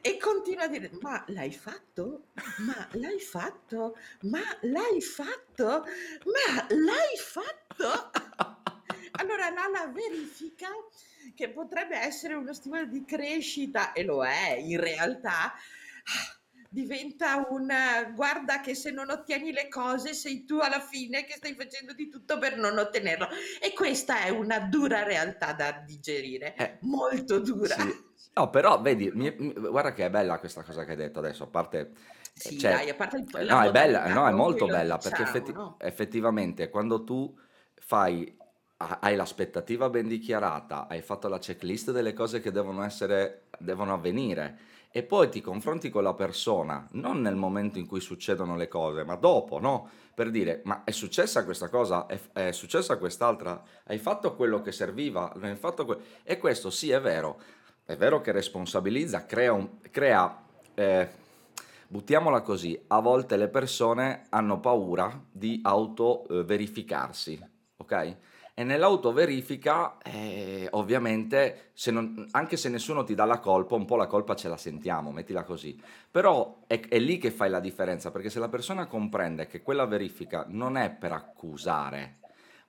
E 0.00 0.16
continua 0.18 0.64
a 0.64 0.68
dire, 0.68 0.90
ma 1.00 1.24
l'hai 1.28 1.52
fatto? 1.52 2.26
Ma 2.58 2.88
l'hai 2.92 3.20
fatto? 3.20 3.96
Ma 4.22 4.42
l'hai 4.62 5.00
fatto? 5.00 5.84
Ma 6.24 6.66
l'hai 6.68 7.16
fatto? 7.18 8.10
Allora 9.12 9.50
là 9.50 9.66
la 9.68 9.86
verifica 9.88 10.68
che 11.34 11.48
potrebbe 11.50 11.96
essere 11.96 12.34
uno 12.34 12.52
stimolo 12.52 12.84
di 12.86 13.04
crescita, 13.04 13.92
e 13.92 14.04
lo 14.04 14.24
è 14.24 14.56
in 14.58 14.78
realtà, 14.80 15.54
diventa 16.70 17.46
un 17.48 17.68
guarda 18.14 18.60
che 18.60 18.74
se 18.74 18.90
non 18.90 19.08
ottieni 19.10 19.52
le 19.52 19.68
cose 19.68 20.12
sei 20.12 20.44
tu 20.44 20.58
alla 20.58 20.80
fine 20.80 21.24
che 21.24 21.34
stai 21.36 21.54
facendo 21.54 21.94
di 21.94 22.08
tutto 22.08 22.38
per 22.38 22.56
non 22.58 22.76
ottenerlo. 22.78 23.28
E 23.60 23.72
questa 23.72 24.22
è 24.22 24.28
una 24.28 24.60
dura 24.60 25.02
realtà 25.02 25.52
da 25.52 25.72
digerire, 25.72 26.54
Eh, 26.56 26.78
molto 26.82 27.38
dura. 27.40 27.74
sì. 27.74 28.06
No, 28.38 28.50
però 28.50 28.80
vedi, 28.80 29.10
mi- 29.14 29.34
mi- 29.38 29.52
guarda 29.52 29.92
che 29.92 30.04
è 30.06 30.10
bella 30.10 30.38
questa 30.38 30.62
cosa 30.62 30.84
che 30.84 30.92
hai 30.92 30.96
detto 30.96 31.18
adesso, 31.18 31.44
a 31.44 31.46
parte... 31.48 31.90
Sì, 32.32 32.56
Cioè, 32.56 32.70
dai, 32.70 32.88
a 32.90 32.94
parte 32.94 33.16
il- 33.16 33.26
eh, 33.36 33.44
la 33.44 33.54
no, 33.54 33.62
è 33.62 33.70
bella, 33.72 33.98
modalità 33.98 34.14
no, 34.14 34.20
è 34.28 34.30
con 34.30 34.30
cui 34.30 34.36
molto 34.36 34.66
lo 34.66 34.70
bella, 34.70 34.98
perché 34.98 35.22
effetti- 35.22 35.52
no? 35.52 35.76
effettivamente 35.80 36.70
quando 36.70 37.02
tu 37.02 37.36
fai, 37.74 38.36
ha- 38.76 38.98
hai 39.02 39.16
l'aspettativa 39.16 39.88
ben 39.90 40.06
dichiarata, 40.06 40.86
hai 40.86 41.02
fatto 41.02 41.26
la 41.26 41.38
checklist 41.40 41.90
delle 41.90 42.12
cose 42.12 42.40
che 42.40 42.52
devono 42.52 42.84
essere, 42.84 43.46
devono 43.58 43.92
avvenire, 43.94 44.58
e 44.92 45.02
poi 45.02 45.28
ti 45.30 45.40
confronti 45.40 45.90
con 45.90 46.04
la 46.04 46.14
persona, 46.14 46.86
non 46.92 47.20
nel 47.20 47.34
momento 47.34 47.78
in 47.78 47.86
cui 47.86 48.00
succedono 48.00 48.56
le 48.56 48.68
cose, 48.68 49.02
ma 49.04 49.16
dopo, 49.16 49.58
no? 49.58 49.88
Per 50.14 50.30
dire, 50.30 50.62
ma 50.64 50.82
è 50.84 50.90
successa 50.92 51.44
questa 51.44 51.68
cosa, 51.68 52.06
è, 52.06 52.18
è 52.32 52.52
successa 52.52 52.96
quest'altra, 52.98 53.60
hai 53.86 53.98
fatto 53.98 54.34
quello 54.34 54.60
che 54.60 54.72
serviva, 54.72 55.32
non 55.34 55.44
hai 55.50 55.56
fatto 55.56 55.84
que- 55.84 55.98
e 56.22 56.38
questo 56.38 56.70
sì 56.70 56.90
è 56.90 57.00
vero, 57.00 57.40
è 57.88 57.96
vero 57.96 58.20
che 58.20 58.32
responsabilizza, 58.32 59.24
crea, 59.24 59.54
un- 59.54 59.80
crea 59.90 60.42
eh, 60.74 61.08
buttiamola 61.88 62.42
così, 62.42 62.78
a 62.88 63.00
volte 63.00 63.38
le 63.38 63.48
persone 63.48 64.26
hanno 64.28 64.60
paura 64.60 65.18
di 65.32 65.60
auto-verificarsi, 65.62 67.42
ok? 67.78 68.16
E 68.52 68.62
nell'autoverifica, 68.62 69.96
eh, 70.02 70.68
ovviamente, 70.72 71.70
se 71.72 71.90
non- 71.90 72.28
anche 72.32 72.58
se 72.58 72.68
nessuno 72.68 73.04
ti 73.04 73.14
dà 73.14 73.24
la 73.24 73.38
colpa, 73.38 73.76
un 73.76 73.86
po' 73.86 73.96
la 73.96 74.06
colpa 74.06 74.36
ce 74.36 74.48
la 74.48 74.58
sentiamo, 74.58 75.10
mettila 75.10 75.44
così. 75.44 75.80
Però 76.10 76.58
è, 76.66 76.78
è 76.90 76.98
lì 76.98 77.16
che 77.16 77.30
fai 77.30 77.48
la 77.48 77.60
differenza, 77.60 78.10
perché 78.10 78.28
se 78.28 78.38
la 78.38 78.50
persona 78.50 78.84
comprende 78.86 79.46
che 79.46 79.62
quella 79.62 79.86
verifica 79.86 80.44
non 80.48 80.76
è 80.76 80.90
per 80.90 81.12
accusare, 81.12 82.16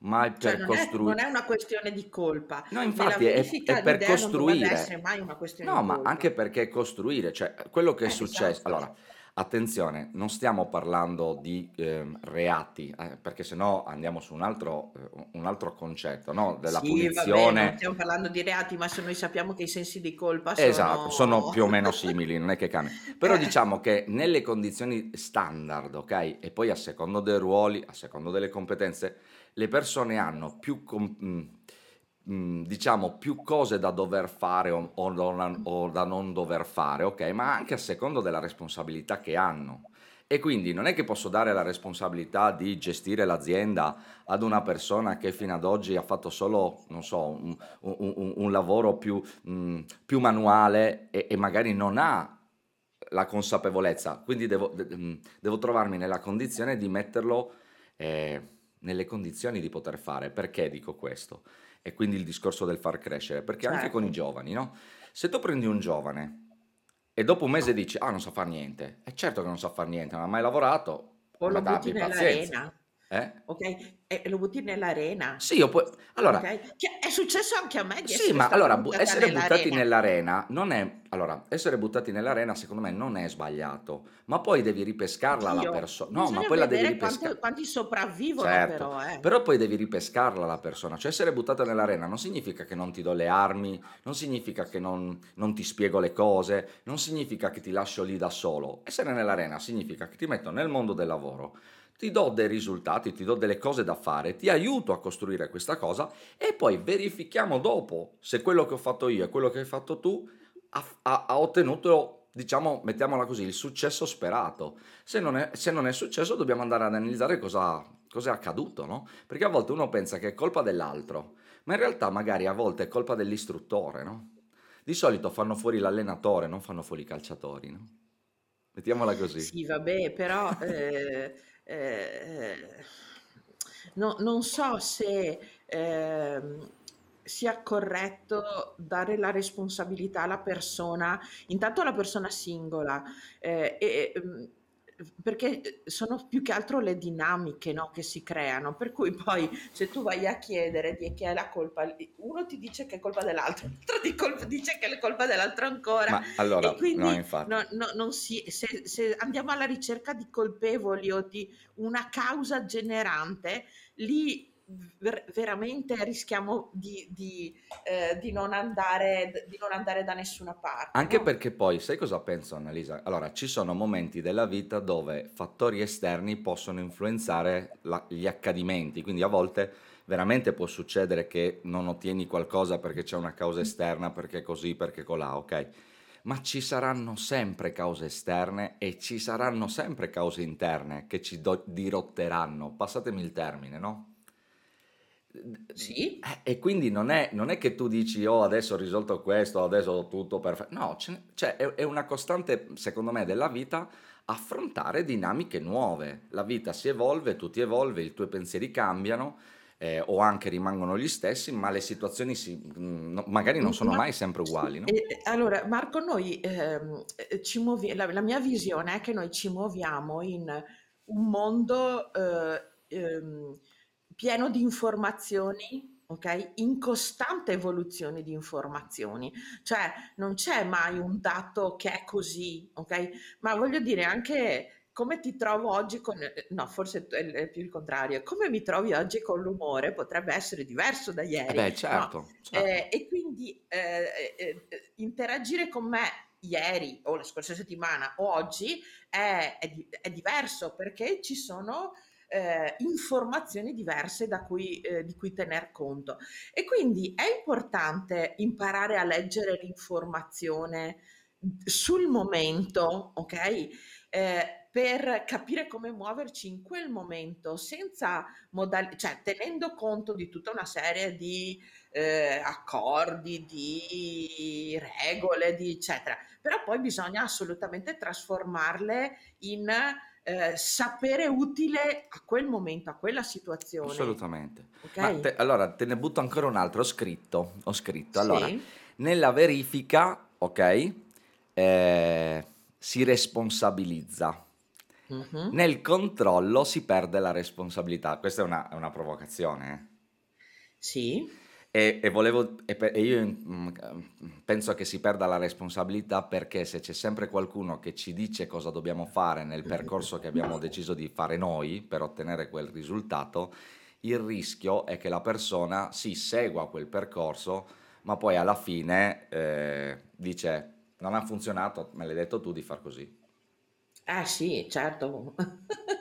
ma 0.00 0.24
è 0.26 0.34
Cioè 0.38 0.56
per 0.56 0.58
non 0.58 0.74
è, 0.74 0.90
non 0.98 1.14
costruire... 1.14 1.16
è 1.16 1.24
una 1.24 1.44
questione 1.44 1.92
di 1.92 2.08
colpa. 2.08 2.64
No, 2.70 2.82
Nella 2.82 2.82
infatti 2.82 3.26
è, 3.26 3.34
è 3.34 3.42
verifica 3.42 3.78
per 3.80 3.98
l'idea 3.98 4.16
non 4.16 4.30
dovrebbe 4.34 4.68
essere 4.68 4.98
costruire. 4.98 5.00
mai 5.00 5.20
una 5.20 5.36
questione 5.36 5.70
No, 5.70 5.76
di 5.76 5.84
ma 5.84 5.94
colpa. 5.94 6.08
anche 6.08 6.32
perché 6.32 6.68
costruire, 6.68 7.32
cioè 7.32 7.54
quello 7.70 7.94
che 7.94 8.06
è 8.06 8.08
Eh, 8.08 8.10
successo. 8.10 8.62
esatto. 8.62 8.68
Allora, 8.68 8.94
attenzione, 9.34 10.10
non 10.14 10.28
stiamo 10.30 10.68
parlando 10.68 11.34
di 11.34 11.70
ehm, 11.76 12.18
reati, 12.22 12.94
eh, 12.98 13.16
perché 13.20 13.44
sennò 13.44 13.84
andiamo 13.84 14.20
su 14.20 14.34
un 14.34 14.42
altro, 14.42 14.92
eh, 14.96 15.28
un 15.32 15.46
altro 15.46 15.74
concetto, 15.74 16.32
no? 16.32 16.56
Della 16.60 16.82
Sì, 16.82 17.08
vabbè, 17.10 17.38
non 17.44 17.70
punizione. 17.72 17.74
stiamo 17.74 17.94
parlando 17.94 18.28
di 18.28 18.42
reati, 18.42 18.76
ma 18.76 18.88
se 18.88 19.02
noi 19.02 19.14
sappiamo 19.14 19.52
che 19.54 19.64
i 19.64 19.68
sensi 19.68 20.00
di 20.00 20.14
colpa 20.14 20.54
Esatto, 20.54 21.08
sono 21.10 21.40
sono... 21.40 21.48
più 21.48 21.64
o 21.64 21.66
meno 21.68 21.90
simili, 21.92 22.36
non 22.38 22.50
è 22.50 22.56
che 22.56 22.68
cambia. 22.68 22.92
Però 23.18 23.34
Eh, 23.34 23.38
diciamo 23.38 23.80
che 23.80 24.04
nelle 24.08 24.42
condizioni 24.42 25.10
standard, 25.14 25.94
ok? 25.94 26.38
E 26.40 26.50
poi 26.52 26.70
a 26.70 26.74
secondo 26.74 27.20
dei 27.20 27.38
ruoli, 27.38 27.82
a 27.86 27.92
secondo 27.92 28.30
delle 28.30 28.48
competenze, 28.50 29.16
le 29.54 29.68
persone 29.68 30.18
hanno 30.18 30.58
più, 30.58 30.82
mh, 30.88 31.48
mh, 32.24 32.62
diciamo, 32.66 33.18
più 33.18 33.42
cose 33.42 33.78
da 33.78 33.90
dover 33.90 34.28
fare 34.28 34.70
o, 34.70 34.90
o 34.94 35.88
da 35.90 36.04
non 36.04 36.32
dover 36.32 36.64
fare, 36.66 37.04
ok? 37.04 37.20
Ma 37.30 37.54
anche 37.54 37.74
a 37.74 37.78
secondo 37.78 38.20
della 38.20 38.38
responsabilità 38.38 39.20
che 39.20 39.36
hanno. 39.36 39.84
E 40.32 40.38
quindi 40.38 40.72
non 40.72 40.86
è 40.86 40.94
che 40.94 41.02
posso 41.02 41.28
dare 41.28 41.52
la 41.52 41.62
responsabilità 41.62 42.52
di 42.52 42.78
gestire 42.78 43.24
l'azienda 43.24 43.96
ad 44.24 44.44
una 44.44 44.62
persona 44.62 45.16
che 45.16 45.32
fino 45.32 45.54
ad 45.54 45.64
oggi 45.64 45.96
ha 45.96 46.02
fatto 46.02 46.30
solo, 46.30 46.84
non 46.88 47.02
so, 47.02 47.30
un, 47.30 47.56
un- 47.80 48.32
un- 48.36 48.50
lavoro 48.52 48.96
più, 48.96 49.20
mh, 49.42 49.80
più 50.06 50.20
manuale 50.20 51.08
e, 51.10 51.26
e 51.28 51.36
magari 51.36 51.74
non 51.74 51.98
ha 51.98 52.38
la 53.10 53.26
consapevolezza. 53.26 54.18
Quindi 54.24 54.46
devo, 54.46 54.68
de- 54.68 55.18
devo 55.40 55.58
trovarmi 55.58 55.98
nella 55.98 56.20
condizione 56.20 56.76
di 56.76 56.88
metterlo 56.88 57.54
eh, 57.96 58.40
nelle 58.80 59.04
condizioni 59.04 59.60
di 59.60 59.68
poter 59.68 59.98
fare. 59.98 60.30
Perché 60.30 60.68
dico 60.70 60.94
questo? 60.94 61.44
E 61.82 61.94
quindi 61.94 62.16
il 62.16 62.24
discorso 62.24 62.64
del 62.64 62.78
far 62.78 62.98
crescere. 62.98 63.42
Perché 63.42 63.66
anche 63.66 63.90
con 63.90 64.04
i 64.04 64.06
Certo. 64.06 64.12
giovani, 64.12 64.52
no? 64.52 64.74
Se 65.12 65.28
tu 65.28 65.38
prendi 65.38 65.66
un 65.66 65.78
giovane 65.80 66.46
e 67.14 67.24
dopo 67.24 67.44
un 67.44 67.50
mese 67.50 67.74
dici, 67.74 67.98
ah, 67.98 68.10
non 68.10 68.20
sa 68.20 68.30
fare 68.30 68.48
niente, 68.50 69.00
è 69.04 69.12
certo 69.12 69.40
che 69.42 69.46
non 69.48 69.58
sa 69.58 69.70
fare 69.70 69.88
niente, 69.88 70.14
non 70.14 70.24
ha 70.24 70.28
mai 70.28 70.42
lavorato, 70.42 71.16
O 71.38 71.48
lo 71.48 71.60
ma 71.60 71.60
butti 71.60 71.88
abbi 71.88 71.94
pazienza. 71.94 72.72
Nell'arena, 73.10 73.32
Eh? 73.34 73.42
ok? 73.46 73.94
E 74.06 74.28
lo 74.28 74.38
butti 74.38 74.60
nell'arena, 74.62 75.38
Sì, 75.38 75.56
io 75.56 75.68
poi... 75.68 75.84
Allora, 76.14 76.38
ok? 76.38 76.76
Che 76.76 76.98
è 77.00 77.10
successo 77.10 77.54
anche 77.60 77.78
a 77.78 77.84
me 77.84 78.02
di 78.02 78.12
sì, 78.12 78.32
ma 78.32 78.48
allora 78.48 78.76
bu- 78.76 78.92
essere 78.96 79.30
buttati 79.30 79.70
nell'arena. 79.70 79.76
nell'arena 79.76 80.46
non 80.50 80.70
è... 80.72 80.98
Allora, 81.10 81.44
essere 81.48 81.78
buttati 81.78 82.12
nell'arena 82.12 82.54
secondo 82.54 82.82
me 82.82 82.90
non 82.92 83.16
è 83.16 83.28
sbagliato, 83.28 84.06
ma 84.26 84.40
poi 84.40 84.62
devi 84.62 84.82
ripescarla 84.84 85.52
la 85.52 85.60
Oddio, 85.60 85.70
persona. 85.70 86.10
No, 86.20 86.30
ma 86.30 86.44
poi 86.44 86.58
la 86.58 86.66
devi 86.66 86.86
ripescare. 86.86 87.38
quanti 87.38 87.64
sopravvivono 87.64 88.48
Certo, 88.48 88.72
però, 88.88 89.02
eh. 89.04 89.18
però 89.20 89.42
poi 89.42 89.56
devi 89.58 89.76
ripescarla 89.76 90.46
la 90.46 90.58
persona, 90.58 90.96
cioè 90.96 91.10
essere 91.10 91.32
buttata 91.32 91.64
nell'arena 91.64 92.06
non 92.06 92.18
significa 92.18 92.64
che 92.64 92.74
non 92.74 92.92
ti 92.92 93.02
do 93.02 93.12
le 93.12 93.26
armi, 93.28 93.82
non 94.04 94.14
significa 94.14 94.64
che 94.68 94.78
non, 94.78 95.18
non 95.34 95.54
ti 95.54 95.62
spiego 95.64 95.98
le 95.98 96.12
cose, 96.12 96.80
non 96.84 96.98
significa 96.98 97.50
che 97.50 97.60
ti 97.60 97.70
lascio 97.72 98.02
lì 98.04 98.16
da 98.16 98.30
solo. 98.30 98.80
Essere 98.84 99.12
nell'arena 99.12 99.58
significa 99.58 100.08
che 100.08 100.16
ti 100.16 100.26
metto 100.26 100.50
nel 100.50 100.68
mondo 100.68 100.92
del 100.92 101.06
lavoro, 101.08 101.56
ti 102.00 102.10
do 102.10 102.30
dei 102.30 102.48
risultati, 102.48 103.12
ti 103.12 103.24
do 103.24 103.34
delle 103.34 103.58
cose 103.58 103.84
da 103.84 103.94
fare, 103.94 104.34
ti 104.34 104.48
aiuto 104.48 104.94
a 104.94 105.00
costruire 105.00 105.50
questa 105.50 105.76
cosa 105.76 106.10
e 106.38 106.54
poi 106.54 106.78
verifichiamo 106.78 107.58
dopo 107.58 108.16
se 108.20 108.40
quello 108.40 108.64
che 108.64 108.72
ho 108.72 108.78
fatto 108.78 109.08
io 109.08 109.22
e 109.22 109.28
quello 109.28 109.50
che 109.50 109.58
hai 109.58 109.64
fatto 109.66 110.00
tu 110.00 110.26
ha, 110.70 110.84
ha- 111.02 111.26
ha 111.28 111.38
ottenuto, 111.38 112.28
diciamo, 112.32 112.80
mettiamola 112.84 113.26
così, 113.26 113.42
il 113.42 113.52
successo 113.52 114.06
sperato. 114.06 114.78
Se 115.04 115.20
non 115.20 115.36
è, 115.36 115.50
se 115.52 115.70
non 115.72 115.86
è 115.86 115.92
successo 115.92 116.36
dobbiamo 116.36 116.62
andare 116.62 116.84
ad 116.84 116.94
analizzare 116.94 117.38
cosa, 117.38 117.84
cosa 118.10 118.30
è 118.30 118.32
accaduto, 118.32 118.86
no? 118.86 119.06
Perché 119.26 119.44
a 119.44 119.48
volte 119.48 119.72
uno 119.72 119.90
pensa 119.90 120.18
che 120.18 120.28
è 120.28 120.34
colpa 120.34 120.62
dell'altro, 120.62 121.34
ma 121.64 121.74
in 121.74 121.80
realtà 121.80 122.08
magari 122.08 122.46
a 122.46 122.54
volte 122.54 122.84
è 122.84 122.88
colpa 122.88 123.14
dell'istruttore, 123.14 124.02
no? 124.04 124.30
Di 124.82 124.94
solito 124.94 125.28
fanno 125.28 125.54
fuori 125.54 125.76
l'allenatore, 125.78 126.46
non 126.46 126.62
fanno 126.62 126.80
fuori 126.82 127.02
i 127.02 127.04
calciatori, 127.04 127.70
no? 127.70 127.86
Mettiamola 128.72 129.14
così. 129.16 129.40
Sì, 129.40 129.64
vabbè, 129.66 130.12
però 130.12 130.56
eh, 130.60 131.34
eh, 131.70 132.84
no- 133.94 134.16
non 134.20 134.42
so 134.42 134.78
se 134.78 135.38
ehm, 135.66 136.68
sia 137.22 137.62
corretto 137.62 138.74
dare 138.76 139.16
la 139.16 139.30
responsabilità 139.30 140.22
alla 140.22 140.38
persona, 140.38 141.18
intanto 141.48 141.80
alla 141.80 141.92
persona 141.94 142.28
singola, 142.30 143.02
eh, 143.38 143.76
e, 143.80 144.12
mm, 144.18 144.44
perché 145.22 145.82
sono 145.84 146.26
più 146.28 146.42
che 146.42 146.52
altro 146.52 146.80
le 146.80 146.98
dinamiche, 146.98 147.72
no, 147.72 147.90
che 147.92 148.02
si 148.02 148.22
creano, 148.22 148.74
per 148.76 148.92
cui 148.92 149.12
poi 149.12 149.48
se 149.72 149.88
tu 149.88 150.02
vai 150.02 150.26
a 150.26 150.38
chiedere 150.38 150.96
di 150.96 151.14
chi 151.14 151.24
è 151.24 151.32
la 151.32 151.48
colpa, 151.48 151.94
uno 152.16 152.46
ti 152.46 152.58
dice 152.58 152.86
che 152.86 152.96
è 152.96 153.00
colpa 153.00 153.22
dell'altro, 153.22 153.68
l'altro 153.86 154.44
dice 154.46 154.78
che 154.78 154.86
è 154.86 154.98
colpa 154.98 155.26
dell'altro 155.26 155.66
ancora. 155.66 156.10
Ma 156.10 156.22
allora, 156.36 156.70
no, 156.70 156.74
quindi 156.76 157.14
infatti. 157.14 157.50
no- 157.50 157.66
no- 157.72 157.92
non 157.94 158.12
si- 158.12 158.44
se, 158.48 158.82
se 158.84 159.14
andiamo 159.16 159.50
alla 159.50 159.64
ricerca 159.64 160.12
di 160.12 160.28
colpevoli 160.30 161.10
o 161.10 161.22
di 161.22 161.48
una 161.74 162.08
causa 162.10 162.64
generante, 162.64 163.64
lì 163.94 164.49
ver- 164.98 165.30
veramente 165.32 166.02
rischiamo 166.04 166.70
di, 166.72 167.08
di, 167.10 167.54
eh, 167.84 168.18
di 168.20 168.32
non 168.32 168.52
andare, 168.52 169.44
di 169.48 169.56
non 169.58 169.72
andare 169.72 170.04
da 170.04 170.14
nessuna 170.14 170.54
parte, 170.54 170.92
Anche 170.92 171.20
no? 171.20 171.22
perché 171.22 171.52
poi, 171.52 171.78
sai 171.78 171.96
cosa 171.96 172.18
penso, 172.20 172.56
Annalisa? 172.56 173.02
Allora, 173.04 173.32
ci 173.32 173.46
sono 173.46 173.74
momenti 173.74 174.20
della 174.20 174.46
vita 174.46 174.80
dove 174.80 175.28
fattori 175.32 175.80
esterni 175.80 176.36
possono 176.36 176.80
influenzare 176.80 177.78
la- 177.82 178.04
gli 178.08 178.26
accadimenti, 178.26 179.02
quindi 179.02 179.22
a 179.22 179.28
volte 179.28 179.72
veramente 180.06 180.52
può 180.52 180.66
succedere 180.66 181.28
che 181.28 181.60
non 181.64 181.86
ottieni 181.86 182.26
qualcosa 182.26 182.78
perché 182.80 183.04
c'è 183.04 183.16
una 183.16 183.34
causa 183.34 183.60
esterna, 183.60 184.10
perché 184.10 184.42
così, 184.42 184.74
perché 184.74 185.04
colà, 185.04 185.36
ok? 185.36 185.68
Ma 186.22 186.42
ci 186.42 186.60
saranno 186.60 187.14
sempre 187.16 187.70
cause 187.72 188.06
esterne 188.06 188.74
e 188.78 188.98
ci 188.98 189.18
saranno 189.20 189.68
sempre 189.68 190.10
cause 190.10 190.42
interne 190.42 191.06
che 191.06 191.22
ci 191.22 191.40
do- 191.40 191.62
dirotteranno, 191.66 192.74
passatemi 192.74 193.22
il 193.22 193.32
termine, 193.32 193.78
no? 193.78 194.09
Sì, 195.74 196.18
Eh, 196.22 196.40
E 196.52 196.58
quindi 196.58 196.90
non 196.90 197.10
è, 197.10 197.30
non 197.32 197.48
è 197.50 197.56
che 197.58 197.74
tu 197.74 197.88
dici, 197.88 198.26
oh, 198.26 198.42
adesso 198.42 198.74
ho 198.74 198.76
risolto 198.76 199.22
questo, 199.22 199.62
adesso 199.62 199.90
ho 199.92 200.08
tutto 200.08 200.38
perfetto. 200.40 200.74
No, 200.74 200.96
cioè, 200.98 201.56
è, 201.56 201.66
è 201.74 201.82
una 201.82 202.04
costante, 202.04 202.68
secondo 202.74 203.10
me, 203.12 203.24
della 203.24 203.48
vita 203.48 203.88
affrontare 204.26 205.04
dinamiche 205.04 205.58
nuove. 205.60 206.26
La 206.30 206.42
vita 206.42 206.72
si 206.72 206.88
evolve, 206.88 207.36
tu 207.36 207.48
ti 207.50 207.60
evolvi, 207.60 208.04
i 208.04 208.12
tuoi 208.14 208.28
pensieri 208.28 208.70
cambiano, 208.70 209.38
eh, 209.78 210.00
o 210.06 210.18
anche 210.18 210.48
rimangono 210.50 210.98
gli 210.98 211.08
stessi, 211.08 211.52
ma 211.52 211.70
le 211.70 211.80
situazioni 211.80 212.34
si- 212.34 212.60
no- 212.76 213.24
magari 213.28 213.60
non 213.60 213.72
sono 213.72 213.92
Ma 213.92 213.94
mai 213.94 214.12
sempre 214.12 214.42
uguali, 214.42 214.78
no? 214.78 214.92
e- 214.92 215.06
e 215.08 215.20
allora 215.24 215.64
Marco, 215.66 216.00
noi 216.00 216.40
ehm, 216.40 217.04
eh, 217.30 217.42
ci 217.42 217.58
muovi- 217.60 217.94
la, 217.94 218.10
la 218.12 218.20
mia 218.20 218.40
visione 218.40 218.94
è 218.94 219.00
che 219.00 219.12
noi 219.12 219.30
ci 219.30 219.48
muoviamo 219.48 220.22
in 220.22 220.64
un 221.06 221.24
mondo 221.30 222.12
eh, 222.12 222.60
ehm, 222.88 223.58
pieno 224.20 224.50
di 224.50 224.60
informazioni, 224.60 226.02
ok? 226.08 226.50
In 226.56 226.78
costante 226.78 227.52
evoluzione 227.52 228.20
di 228.20 228.32
informazioni, 228.32 229.32
cioè 229.62 229.90
non 230.16 230.34
c'è 230.34 230.62
mai 230.62 230.98
un 230.98 231.22
dato 231.22 231.74
che 231.76 231.90
è 231.90 232.04
così, 232.04 232.70
ok? 232.74 233.38
Ma 233.38 233.54
voglio 233.54 233.80
dire 233.80 234.04
anche 234.04 234.88
come 234.92 235.20
ti 235.20 235.36
trovo 235.36 235.72
oggi 235.72 236.02
con, 236.02 236.20
eh, 236.20 236.48
no, 236.50 236.66
forse 236.66 237.06
è 237.06 237.48
più 237.48 237.62
il 237.62 237.70
contrario, 237.70 238.22
come 238.22 238.50
mi 238.50 238.60
trovi 238.60 238.92
oggi 238.92 239.22
con 239.22 239.40
l'umore 239.40 239.94
potrebbe 239.94 240.34
essere 240.34 240.66
diverso 240.66 241.12
da 241.12 241.22
Eh 241.22 241.28
ieri, 241.28 241.54
beh, 241.54 241.68
no? 241.70 241.74
certo, 241.74 242.28
certo. 242.42 242.68
Eh, 242.68 242.88
e 242.90 243.08
quindi 243.08 243.64
eh, 243.68 244.34
eh, 244.36 244.66
eh, 244.68 244.92
interagire 244.96 245.70
con 245.70 245.88
me 245.88 246.02
ieri 246.40 247.00
o 247.04 247.16
la 247.16 247.22
scorsa 247.22 247.54
settimana 247.54 248.16
o 248.18 248.34
oggi 248.34 248.82
è, 249.08 249.56
è 249.58 249.74
è 250.02 250.10
diverso 250.10 250.74
perché 250.74 251.22
ci 251.22 251.34
sono 251.34 251.92
eh, 252.30 252.76
informazioni 252.78 253.74
diverse 253.74 254.28
cui, 254.46 254.80
eh, 254.80 255.04
di 255.04 255.16
cui 255.16 255.32
tener 255.32 255.72
conto. 255.72 256.18
E 256.52 256.64
quindi 256.64 257.12
è 257.16 257.24
importante 257.38 258.34
imparare 258.36 258.96
a 258.96 259.04
leggere 259.04 259.58
l'informazione 259.60 260.98
sul 261.64 262.06
momento, 262.06 263.12
ok? 263.14 263.68
Eh, 264.08 264.68
per 264.70 265.24
capire 265.26 265.66
come 265.66 265.90
muoverci 265.90 266.46
in 266.46 266.62
quel 266.62 266.88
momento, 266.88 267.56
senza 267.56 268.24
modalità, 268.50 269.08
cioè 269.08 269.20
tenendo 269.22 269.74
conto 269.74 270.14
di 270.14 270.28
tutta 270.28 270.52
una 270.52 270.64
serie 270.64 271.16
di 271.16 271.60
eh, 271.90 272.40
accordi, 272.44 273.44
di 273.44 274.80
regole, 275.02 275.56
di 275.56 275.72
eccetera. 275.72 276.16
Però 276.40 276.62
poi 276.64 276.78
bisogna 276.78 277.22
assolutamente 277.22 277.96
trasformarle 277.96 279.16
in 279.38 279.68
eh, 280.22 280.56
sapere 280.56 281.26
utile 281.26 282.06
a 282.08 282.20
quel 282.24 282.46
momento, 282.46 282.90
a 282.90 282.94
quella 282.94 283.22
situazione. 283.22 283.90
Assolutamente. 283.90 284.66
Ma 284.96 285.10
Ok? 285.10 285.20
te- 285.20 285.36
allora 285.36 285.70
te 285.72 285.84
ne 285.86 285.96
butto 285.96 286.20
ancora 286.20 286.46
un 286.46 286.56
altro, 286.56 286.80
ho 286.80 286.84
scritto, 286.84 287.54
ho 287.64 287.72
scritto. 287.72 288.20
Allora, 288.20 288.46
Sì, 288.46 288.62
nella 288.96 289.32
verifica, 289.32 290.26
ok, 290.38 290.92
eh, 291.54 292.44
si 292.78 293.04
responsabilizza. 293.04 294.44
Mhm. 295.08 295.50
Nel 295.52 295.80
controllo 295.80 296.64
si 296.64 296.84
perde 296.84 297.18
la 297.18 297.32
responsabilità. 297.32 298.16
Questa 298.18 298.42
è 298.42 298.44
una, 298.44 298.68
è 298.68 298.74
una 298.74 298.90
provocazione. 298.90 299.88
Sì, 300.78 301.26
eh. 301.26 301.39
E, 301.72 302.00
e 302.02 302.10
volevo, 302.10 302.56
e 302.64 302.76
e 302.80 303.00
io 303.00 303.24
mm, 303.24 303.68
penso 304.44 304.74
che 304.74 304.84
si 304.84 304.98
perda 304.98 305.26
la 305.26 305.36
responsabilità 305.36 306.24
perché 306.24 306.64
se 306.64 306.80
c'è 306.80 306.92
sempre 306.92 307.28
qualcuno 307.28 307.78
che 307.78 307.94
ci 307.94 308.12
dice 308.12 308.48
cosa 308.48 308.70
dobbiamo 308.70 309.06
fare 309.06 309.44
nel 309.44 309.62
percorso 309.62 310.18
che 310.18 310.26
abbiamo 310.26 310.58
deciso 310.58 310.94
di 310.94 311.06
fare 311.06 311.36
noi 311.36 311.80
per 311.80 312.02
ottenere 312.02 312.48
quel 312.48 312.68
risultato, 312.68 313.54
il 314.00 314.18
rischio 314.18 314.84
è 314.84 314.96
che 314.96 315.08
la 315.08 315.20
persona 315.20 315.92
si 315.92 316.16
segua 316.16 316.68
quel 316.68 316.86
percorso, 316.86 317.68
ma 318.02 318.16
poi 318.16 318.34
alla 318.36 318.56
fine 318.56 319.28
eh, 319.28 319.98
dice 320.16 320.74
non 320.98 321.14
ha 321.14 321.24
funzionato, 321.24 321.90
me 321.92 322.04
l'hai 322.04 322.16
detto 322.16 322.40
tu 322.40 322.52
di 322.52 322.62
far 322.62 322.82
così. 322.82 323.18
eh 324.06 324.24
sì, 324.24 324.66
certo. 324.68 325.34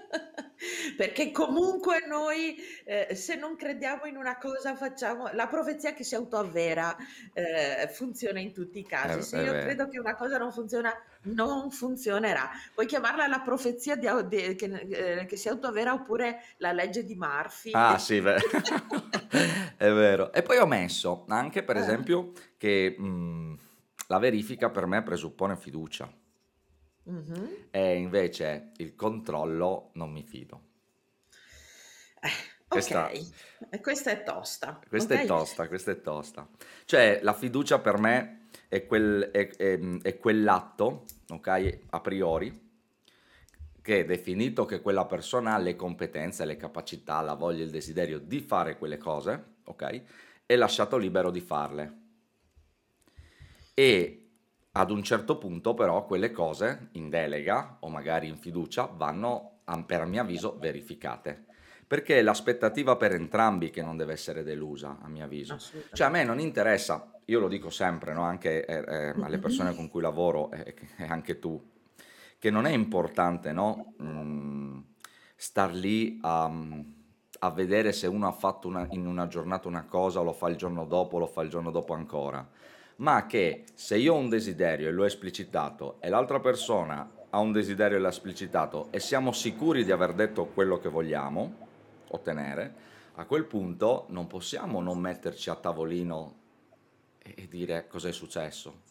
Perché 1.00 1.32
comunque 1.32 2.06
noi, 2.06 2.58
ehm, 2.84 3.14
se 3.14 3.36
non 3.36 3.56
crediamo 3.56 4.04
in 4.06 4.18
una 4.18 4.38
cosa 4.38 4.76
facciamo 4.76 5.30
la 5.32 5.48
profezia 5.48 5.94
che 5.94 6.04
si 6.04 6.14
autoavvera, 6.14 6.94
ehm, 7.32 7.88
funziona 7.88 8.42
in 8.42 8.52
tutti 8.52 8.80
i 8.80 8.86
casi. 8.86 9.22
Se 9.22 9.38
è 9.38 9.40
io 9.40 9.56
credo 9.56 9.88
che 9.88 9.98
una 9.98 10.14
cosa 10.16 10.38
non 10.38 10.52
funziona, 10.52 10.92
non 11.22 11.72
funzionerà. 11.72 12.50
Puoi 12.74 12.86
chiamarla 12.86 13.28
la 13.28 13.40
profezia 13.40 13.96
di 13.96 14.08
de 14.28 14.56
che 14.56 14.68
n 14.68 14.74
ehm, 14.92 15.26
che 15.26 15.38
si 15.38 15.48
autoavvera 15.48 15.94
oppure 15.94 16.40
la 16.58 16.74
legge 16.74 17.06
di 17.06 17.16
Murphy. 17.16 17.72
Ah 17.74 17.98
sì, 18.00 18.20
ve 18.20 18.36
è 19.78 19.92
vero. 19.92 20.34
E 20.34 20.42
poi 20.42 20.58
ho 20.58 20.66
messo 20.66 21.26
anche 21.28 21.64
per 21.64 21.78
Eh. 21.78 21.82
esempio 21.82 22.32
che, 22.58 22.96
mhmm, 22.98 23.58
la 24.08 24.18
verifica 24.18 24.70
per 24.70 24.86
me 24.88 25.04
presuppone 25.04 25.56
fiducia. 25.56 26.12
Mh-mh. 27.06 27.70
E 27.72 27.98
invece 27.98 28.72
il 28.78 28.96
controllo 28.96 29.92
non 29.94 30.12
mi 30.12 30.24
fido. 30.24 30.69
Eh, 32.22 32.30
Questa 33.80 34.12
è 34.12 34.24
tosta, 34.24 34.80
questa 34.88 35.14
è 35.14 35.18
okay? 35.18 35.28
tosta, 35.28 35.68
questa 35.68 35.92
è 35.92 36.02
tosta. 36.02 36.48
Cioè 36.86 37.20
la 37.24 37.34
fiducia 37.34 37.80
per 37.80 37.98
me 37.98 38.48
è 38.68 38.86
quel 38.86 39.32
è 39.32 39.50
ehm, 39.58 40.02
è 40.02 40.18
quell'atto, 40.18 41.06
okay, 41.30 41.82
a 41.90 42.00
priori, 42.00 42.68
che 43.82 44.06
definito 44.06 44.66
che 44.66 44.82
quella 44.82 45.06
persona 45.06 45.56
ha 45.56 45.58
le 45.58 45.76
competenze, 45.76 46.46
le 46.46 46.58
capacità, 46.58 47.22
la 47.22 47.34
voglia, 47.34 47.64
il 47.64 47.72
desiderio 47.72 48.20
di 48.20 48.40
fare 48.40 48.78
quelle 48.78 48.98
cose, 48.98 49.56
okay, 49.66 50.06
è 50.46 50.56
lasciato 50.56 50.98
libero 50.98 51.32
di 51.32 51.42
farle. 51.42 51.98
E 53.74 54.30
ad 54.74 54.92
un 54.92 55.02
certo 55.02 55.38
punto 55.40 55.74
però 55.74 56.06
quelle 56.06 56.32
cose 56.32 56.90
in 56.94 57.10
delega 57.10 57.78
o 57.80 57.90
magari 57.90 58.28
in 58.28 58.38
fiducia 58.38 58.86
vanno, 58.86 59.62
per 59.88 60.06
mio 60.06 60.22
avviso, 60.22 60.58
verificate. 60.60 61.46
Perché 61.90 62.20
è 62.20 62.22
l'aspettativa 62.22 62.98
per 62.98 63.14
entrambi 63.14 63.72
che 63.72 63.82
non 63.82 63.98
deve 63.98 64.14
essere 64.14 64.44
delusa, 64.44 65.00
a 65.02 65.08
mio 65.08 65.24
avviso. 65.24 65.58
Cioè 65.92 66.06
a 66.06 66.10
me 66.12 66.24
non 66.24 66.40
interessa, 66.40 67.20
io 67.26 67.40
lo 67.40 67.48
dico 67.48 67.72
sempre, 67.72 68.14
no, 68.14 68.22
anche, 68.22 68.64
ehm, 68.64 68.84
ehm, 68.88 69.24
alle 69.24 69.40
persone 69.40 69.74
con 69.74 69.90
cui 69.90 70.00
lavoro 70.00 70.52
e 70.52 70.76
che 70.76 70.88
e 70.98 71.06
anche 71.06 71.40
tu, 71.40 71.60
che 72.38 72.52
non 72.52 72.68
è 72.68 72.70
importante, 72.70 73.52
no, 73.52 73.96
mhmm, 73.98 74.84
star 75.36 75.74
lì 75.74 76.20
a 76.22 76.48
mhmm, 76.48 76.94
a 77.40 77.50
vedere 77.50 77.92
se 77.92 78.06
uno 78.06 78.28
ha 78.28 78.34
fatto 78.34 78.68
una 78.68 78.86
in 78.92 79.08
una 79.08 79.28
giornata 79.28 79.68
una 79.68 79.86
cosa, 79.86 80.22
lo 80.22 80.34
fa 80.34 80.48
il 80.50 80.58
giorno 80.58 80.86
dopo, 80.86 81.18
lo 81.18 81.26
fa 81.26 81.42
il 81.42 81.50
giorno 81.50 81.72
dopo 81.72 81.94
ancora, 81.96 82.48
ma 82.98 83.26
che 83.26 83.64
se 83.74 83.98
io 83.98 84.14
ho 84.14 84.18
un 84.18 84.30
desiderio 84.30 84.90
e 84.90 84.92
l'ho 84.92 85.06
esplicitato 85.06 85.98
e 86.02 86.10
l'altra 86.10 86.40
persona 86.40 87.10
ha 87.32 87.40
un 87.40 87.52
desiderio 87.52 87.98
e 87.98 88.00
l'ha 88.00 88.10
esplicitato 88.10 88.90
e 88.92 89.00
siamo 89.00 89.32
sicuri 89.32 89.84
di 89.84 89.92
aver 89.92 90.14
detto 90.14 90.46
quello 90.46 90.78
che 90.78 90.90
vogliamo 90.90 91.68
ottenere, 92.10 92.74
a 93.16 93.26
quel 93.26 93.46
punto 93.46 94.06
non 94.10 94.28
possiamo 94.28 94.82
non 94.82 95.00
metterci 95.00 95.50
a 95.50 95.56
tavolino 95.56 96.38
e 97.20 97.48
dire 97.48 97.88
cos'è 97.88 98.12
successo. 98.12 98.82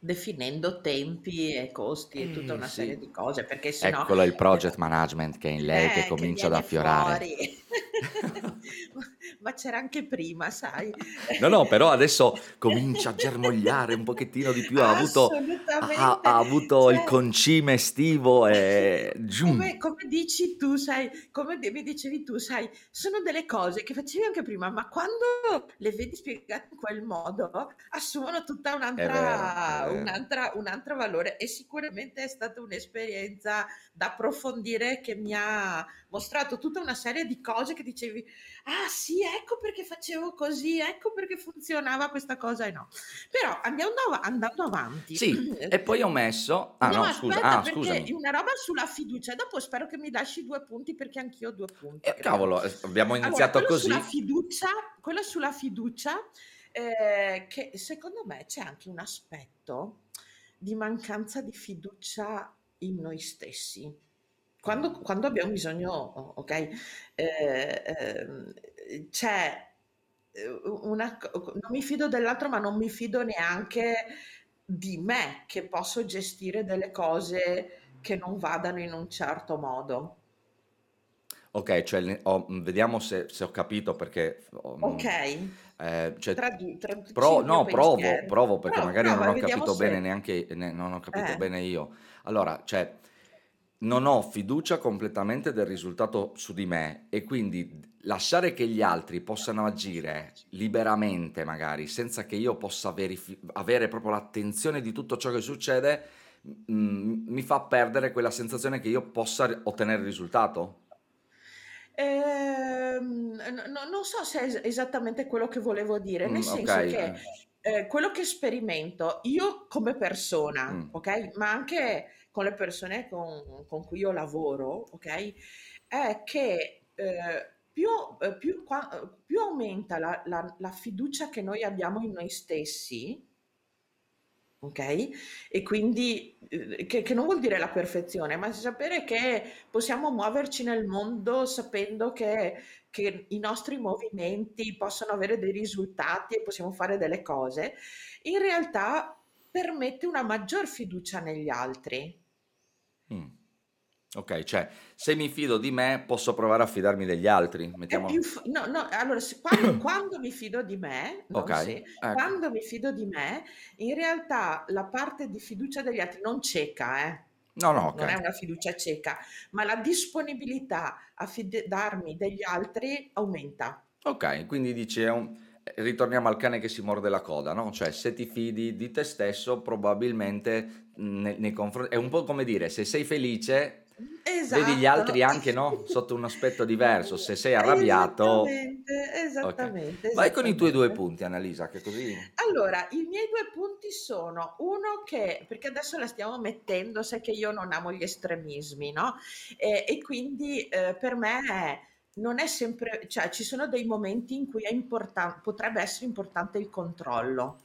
Definendo 0.00 0.80
tempi 0.80 1.54
e 1.54 1.72
costi 1.72 2.22
e 2.22 2.30
tutta 2.30 2.52
Eh 2.52 2.56
una 2.56 2.68
serie 2.68 2.94
sì. 2.94 3.00
di 3.00 3.10
cose, 3.10 3.44
perché 3.44 3.72
se 3.72 3.90
no 3.90 4.02
Eccolo 4.02 4.22
il 4.22 4.30
eh 4.32 4.34
project 4.34 4.76
management 4.76 5.38
che 5.38 5.48
è 5.48 5.52
in 5.52 5.66
lei 5.66 5.88
che 5.88 6.00
eh, 6.00 6.02
che 6.02 6.08
comincia 6.08 6.46
ad 6.46 6.52
viene 6.52 6.64
affiorare. 6.64 7.26
Ma 9.40 9.54
c'era 9.54 9.78
anche 9.78 10.04
prima, 10.04 10.50
sai? 10.50 10.92
No, 11.40 11.48
no, 11.48 11.66
però 11.66 11.90
adesso 11.90 12.36
comincia 12.58 13.10
a 13.10 13.14
germogliare 13.14 13.94
un 13.94 14.02
pochettino 14.02 14.52
di 14.52 14.62
più, 14.62 14.80
ha 14.80 14.90
avuto 14.96 15.30
ha 15.96 16.20
ha 16.22 16.36
avuto 16.38 16.90
il 16.90 16.96
cioè 16.96 17.04
concime 17.04 17.74
estivo 17.74 18.46
e 18.48 19.12
come 19.40 19.76
come 19.78 20.06
dici 20.08 20.56
tu, 20.56 20.76
sai, 20.76 21.10
come 21.30 21.58
mi 21.70 21.82
dicevi 21.82 22.24
tu, 22.24 22.38
sai, 22.38 22.68
sono 22.90 23.20
delle 23.20 23.44
cose 23.46 23.82
che 23.82 23.94
facevi 23.94 24.24
anche 24.24 24.42
prima, 24.42 24.70
ma 24.70 24.88
quando 24.88 25.66
le 25.76 25.90
vedi 25.92 26.16
spiegate 26.16 26.68
in 26.72 26.78
quel 26.78 27.02
modo, 27.02 27.72
assumono 27.90 28.42
tutta 28.44 28.74
È 28.74 28.78
vero, 28.92 29.12
è 29.12 29.20
un'altra 29.20 29.86
vero. 29.86 30.00
un'altra 30.00 30.52
un 30.54 30.66
altro 30.66 30.96
valore 30.96 31.36
e 31.36 31.46
sicuramente 31.46 32.24
è 32.24 32.28
stata 32.28 32.60
un'esperienza 32.60 33.66
da 33.92 34.06
approfondire 34.06 35.00
che 35.00 35.14
mi 35.14 35.34
ha 35.34 35.86
mostrato 36.10 36.58
tutta 36.58 36.80
una 36.80 36.94
serie 36.94 37.24
di 37.26 37.40
cose 37.40 37.74
che 37.74 37.82
dicevi: 37.82 38.24
"Ah 38.64 38.88
sì, 38.88 39.22
ecco 39.22 39.58
perché 39.60 39.84
facevo 39.84 40.34
così, 40.34 40.80
ecco 40.80 41.12
perché 41.12 41.36
funzionava 41.36 42.08
questa 42.10 42.36
cosa 42.36 42.66
e 42.66 42.70
no". 42.72 42.88
Però 43.30 43.60
andiamo 43.62 43.92
ava 44.06 44.20
andando 44.22 44.64
avanti 44.64 45.20
Sì, 45.20 45.56
e 45.68 45.80
poi 45.80 46.02
ho 46.02 46.08
messo 46.08 46.76
ah 46.78 46.90
No, 46.90 46.92
no 46.92 47.10
scusa, 47.12 47.40
ah 47.42 47.64
scusami. 47.64 48.14
una 48.14 48.30
roba 48.30 48.50
sulla 48.56 48.86
fiducia, 48.86 49.34
dopo 49.34 49.58
spero 49.60 49.86
che 49.86 49.98
mi 49.98 50.10
lasci 50.10 50.44
2 50.44 50.62
punti 50.62 50.94
perché 50.94 51.18
anch'io 51.18 51.48
ho 51.50 51.52
2 51.52 51.68
punti, 51.70 52.08
Eh 52.08 52.14
cavolo, 52.20 52.62
es 52.62 52.78
abbiamo 52.84 53.16
Allora, 53.20 53.46
iniziato 53.46 53.64
sulla 53.66 54.00
così. 54.00 54.00
fiducia 54.00 54.68
quello 55.00 55.22
sulla 55.22 55.52
fiducia, 55.52 56.16
ehm, 56.72 57.48
che 57.48 57.72
secondo 57.76 58.24
me 58.26 58.44
c'è 58.46 58.60
anche 58.62 58.88
un 58.88 58.98
aspetto 59.00 60.04
di 60.58 60.74
mancanza 60.76 61.42
di 61.42 61.52
fiducia 61.52 62.54
in 62.78 63.00
noi 63.00 63.18
stessi. 63.20 64.07
Quando 64.68 64.92
quando 65.00 65.26
abbiamo 65.26 65.50
bisogno 65.52 65.90
o 65.92 66.32
okay, 66.36 66.68
ehm, 67.14 67.82
ehm, 67.86 69.08
c'è, 69.08 69.66
una 70.64 71.18
non 71.32 71.70
mi 71.70 71.80
fido 71.82 72.06
dell'altro, 72.08 72.50
ma 72.50 72.58
non 72.58 72.76
mi 72.76 72.90
fido 72.90 73.22
neanche 73.22 73.94
di 74.64 74.98
me, 74.98 75.44
che 75.46 75.66
posso 75.66 76.04
gestire 76.04 76.64
delle 76.64 76.90
cose 76.90 77.96
che 78.02 78.16
non 78.16 78.36
vadano 78.36 78.80
in 78.80 78.92
un 78.92 79.08
certo 79.08 79.56
modo. 79.56 80.16
Okay, 81.52 81.82
cioè 81.84 82.00
mhmm, 82.00 82.62
vediamo 82.62 82.98
se 82.98 83.26
se 83.28 83.44
ho 83.44 83.50
capito 83.50 83.94
perché 83.96 84.46
mhmm, 84.52 85.00
Okay. 85.00 85.48
ehm, 85.76 86.18
cioè 86.18 86.36
Tradu 86.36 86.78
pro 87.12 87.40
il 87.40 87.46
mio 87.46 87.60
no, 87.60 87.66
provo, 87.66 88.24
provo 88.26 88.58
perché 88.58 88.80
Pro 88.80 88.82
magari 88.82 89.12
non 89.14 89.28
prova 89.28 89.38
e 89.38 89.54
ho 89.54 89.64
capito 89.64 89.74
bene 89.74 89.98
se 89.98 90.00
neanche 90.00 90.46
ne 90.50 90.72
non 90.72 90.92
ho 90.92 91.00
capito 91.00 91.34
eh. 91.34 91.36
bene 91.36 91.60
io. 91.62 91.90
Allora, 92.24 92.62
cioè 92.64 92.98
non 93.80 94.06
ho 94.06 94.22
fiducia 94.22 94.78
completamente 94.78 95.52
del 95.52 95.66
risultato 95.66 96.32
su 96.36 96.52
di 96.52 96.66
me 96.66 97.06
e 97.10 97.22
quindi 97.24 97.80
lasciare 98.02 98.52
che 98.52 98.66
gli 98.66 98.82
altri 98.82 99.20
possano 99.20 99.64
agire 99.66 100.32
liberamente 100.50 101.44
magari, 101.44 101.86
senza 101.86 102.26
che 102.26 102.36
io 102.36 102.56
possa 102.56 102.90
verifi 102.92 103.38
avere 103.52 103.86
proprio 103.88 104.10
l'attenzione 104.12 104.80
di 104.80 104.92
tutto 104.92 105.16
ciò 105.16 105.30
che 105.30 105.40
succede, 105.40 106.02
mhmm, 106.66 107.24
mi 107.28 107.42
fa 107.42 107.60
perdere 107.62 108.10
quella 108.12 108.30
sensazione 108.30 108.80
che 108.80 108.88
io 108.88 109.10
possa 109.10 109.60
ottenere 109.64 110.00
il 110.00 110.06
risultato? 110.06 110.86
Ehm, 111.94 113.34
no 113.54 113.66
no 113.66 113.88
non 113.90 114.04
so 114.04 114.22
se 114.24 114.38
è 114.40 114.44
es 114.46 114.60
esattamente 114.62 115.26
quello 115.26 115.48
che 115.48 115.60
volevo 115.60 115.98
dire, 115.98 116.28
nel 116.28 116.42
Mh, 116.42 116.44
senso 116.44 116.84
okay, 116.84 116.86
che, 116.86 117.12
eh. 117.60 117.86
quello 117.88 118.10
che 118.10 118.24
sperimento 118.24 119.20
io 119.24 119.66
come 119.68 119.96
persona, 119.96 120.64
Mh. 120.66 120.90
okay, 120.92 121.30
ma 121.34 121.50
anche 121.50 122.06
con 122.30 122.44
le 122.44 122.54
persone 122.54 123.08
con 123.08 123.66
con 123.66 123.84
cui 123.84 124.00
io 124.00 124.12
lavoro, 124.12 124.86
okay, 124.92 125.34
è 125.86 126.22
che, 126.24 126.86
ehm, 126.94 127.56
più 127.72 127.88
ehm, 128.20 128.38
più 128.38 128.64
più 129.26 129.40
aumenta 129.40 129.98
la 129.98 130.22
la 130.26 130.56
la 130.58 130.70
fiducia 130.70 131.28
che 131.30 131.42
noi 131.42 131.62
abbiamo 131.62 132.00
in 132.00 132.12
noi 132.12 132.28
stessi 132.30 133.24
Okay? 134.62 135.12
E 135.48 135.62
quindi, 135.62 136.36
uhm, 136.50 136.86
che 136.86 137.02
che 137.02 137.14
non 137.14 137.26
vuol 137.26 137.38
dire 137.38 137.58
la 137.58 137.68
perfezione, 137.68 138.34
ma 138.36 138.50
sapere 138.52 139.04
che 139.04 139.42
possiamo 139.70 140.10
muoverci 140.10 140.64
nel 140.64 140.84
mondo 140.84 141.46
sapendo 141.46 142.12
che 142.12 142.54
che 142.90 143.26
i 143.28 143.38
nostri 143.38 143.76
movimenti 143.78 144.74
possono 144.76 145.12
avere 145.12 145.38
dei 145.38 145.52
risultati 145.52 146.34
e 146.36 146.42
possiamo 146.42 146.72
fare 146.72 146.96
delle 146.98 147.22
cose, 147.22 147.74
in 148.22 148.38
realtà 148.40 149.17
permette 149.50 150.06
una 150.06 150.22
maggior 150.22 150.66
fiducia 150.66 151.20
negli 151.20 151.48
altri. 151.48 152.20
Mh. 153.06 153.26
Okay, 154.14 154.42
cioè 154.44 154.70
se 154.94 155.14
mi 155.14 155.28
fido 155.28 155.58
di 155.58 155.70
me 155.70 156.02
posso 156.06 156.32
provare 156.32 156.62
a 156.62 156.66
fidarmi 156.66 157.04
degli 157.04 157.26
altri, 157.26 157.70
f 158.22 158.42
no, 158.46 158.64
no, 158.64 158.88
allora 158.90 159.20
se 159.20 159.38
quan 159.42 159.76
quando 159.78 160.18
mi 160.18 160.32
fido 160.32 160.62
di 160.62 160.78
me, 160.78 161.26
Okay, 161.30 161.64
se, 161.64 161.72
ecco. 162.00 162.12
quando 162.14 162.50
mi 162.50 162.62
fido 162.62 162.90
di 162.90 163.04
me, 163.04 163.44
in 163.76 163.94
realtà 163.94 164.64
la 164.68 164.84
parte 164.84 165.28
di 165.28 165.38
fiducia 165.38 165.82
degli 165.82 166.00
altri 166.00 166.22
non 166.22 166.40
cieca 166.40 167.06
eh, 167.06 167.26
No, 167.58 167.72
no, 167.72 167.92
non 167.96 168.08
è 168.08 168.12
okay. 168.12 168.18
una 168.18 168.30
fiducia 168.30 168.74
cieca, 168.74 169.18
ma 169.50 169.64
la 169.64 169.76
disponibilità 169.76 171.12
a 171.14 171.26
fidarmi 171.26 172.16
degli 172.16 172.42
altri 172.42 173.10
aumenta. 173.14 173.84
Okay, 174.04 174.46
quindi 174.46 174.72
dici 174.72 175.02
è 175.02 175.10
un 175.10 175.36
ritorniamo 175.76 176.28
al 176.28 176.36
cane 176.36 176.58
che 176.60 176.68
si 176.68 176.82
morde 176.82 177.08
la 177.08 177.20
coda, 177.20 177.52
no, 177.52 177.70
cioè 177.72 177.90
se 177.92 178.12
ti 178.14 178.26
fidi 178.26 178.76
di 178.76 178.90
te 178.90 179.04
stesso 179.04 179.60
probabilmente, 179.62 180.90
ne 180.96 181.36
nei 181.38 181.52
confron 181.52 181.86
è 181.90 181.96
un 181.96 182.08
po' 182.08 182.24
come 182.24 182.44
dire 182.44 182.68
se 182.68 182.84
sei 182.84 183.04
felice 183.04 183.84
vedi 184.48 184.76
gli 184.76 184.84
Esatto. 184.84 184.86
altri 184.86 185.22
anche, 185.22 185.52
no, 185.52 185.82
sotto 185.86 186.14
un 186.14 186.24
aspetto 186.24 186.64
diverso. 186.64 187.16
Se 187.16 187.36
sei 187.36 187.54
arrabbiato 187.54 188.64
Esattamente, 188.66 188.92
okay. 189.38 189.74
esattamente, 189.74 190.08
Vai 190.10 190.30
con 190.32 190.46
i 190.46 190.54
tuoi 190.54 190.70
2 190.72 190.90
esattamente. 190.90 190.92
punti 190.92 191.24
Annalisa, 191.24 191.68
che 191.68 191.80
così 191.80 192.32
Allora, 192.46 192.86
i 192.90 193.02
miei 193.04 193.26
2 193.28 193.50
punti 193.52 193.90
sono: 193.90 194.54
uno 194.58 195.02
che 195.04 195.44
perché 195.48 195.68
adesso 195.68 195.98
la 195.98 196.06
stiamo 196.06 196.38
mettendo, 196.38 197.02
sai 197.02 197.20
che 197.20 197.32
io 197.32 197.50
non 197.50 197.72
amo 197.72 197.92
gli 197.92 198.02
estremismi, 198.02 198.92
no, 198.92 199.16
e 199.56 199.84
e 199.86 199.98
quindi, 200.02 200.62
ehm, 200.68 200.96
per 200.98 201.16
me 201.16 201.80
non 202.20 202.38
è 202.40 202.46
sempre 202.46 203.06
cioè 203.08 203.28
ci 203.30 203.44
sono 203.44 203.66
dei 203.68 203.84
momenti 203.86 204.34
in 204.36 204.48
cui 204.50 204.62
è 204.64 204.72
importan 204.72 205.40
potrebbe 205.42 205.80
essere 205.82 206.06
importante 206.06 206.58
il 206.58 206.68
controllo. 206.70 207.62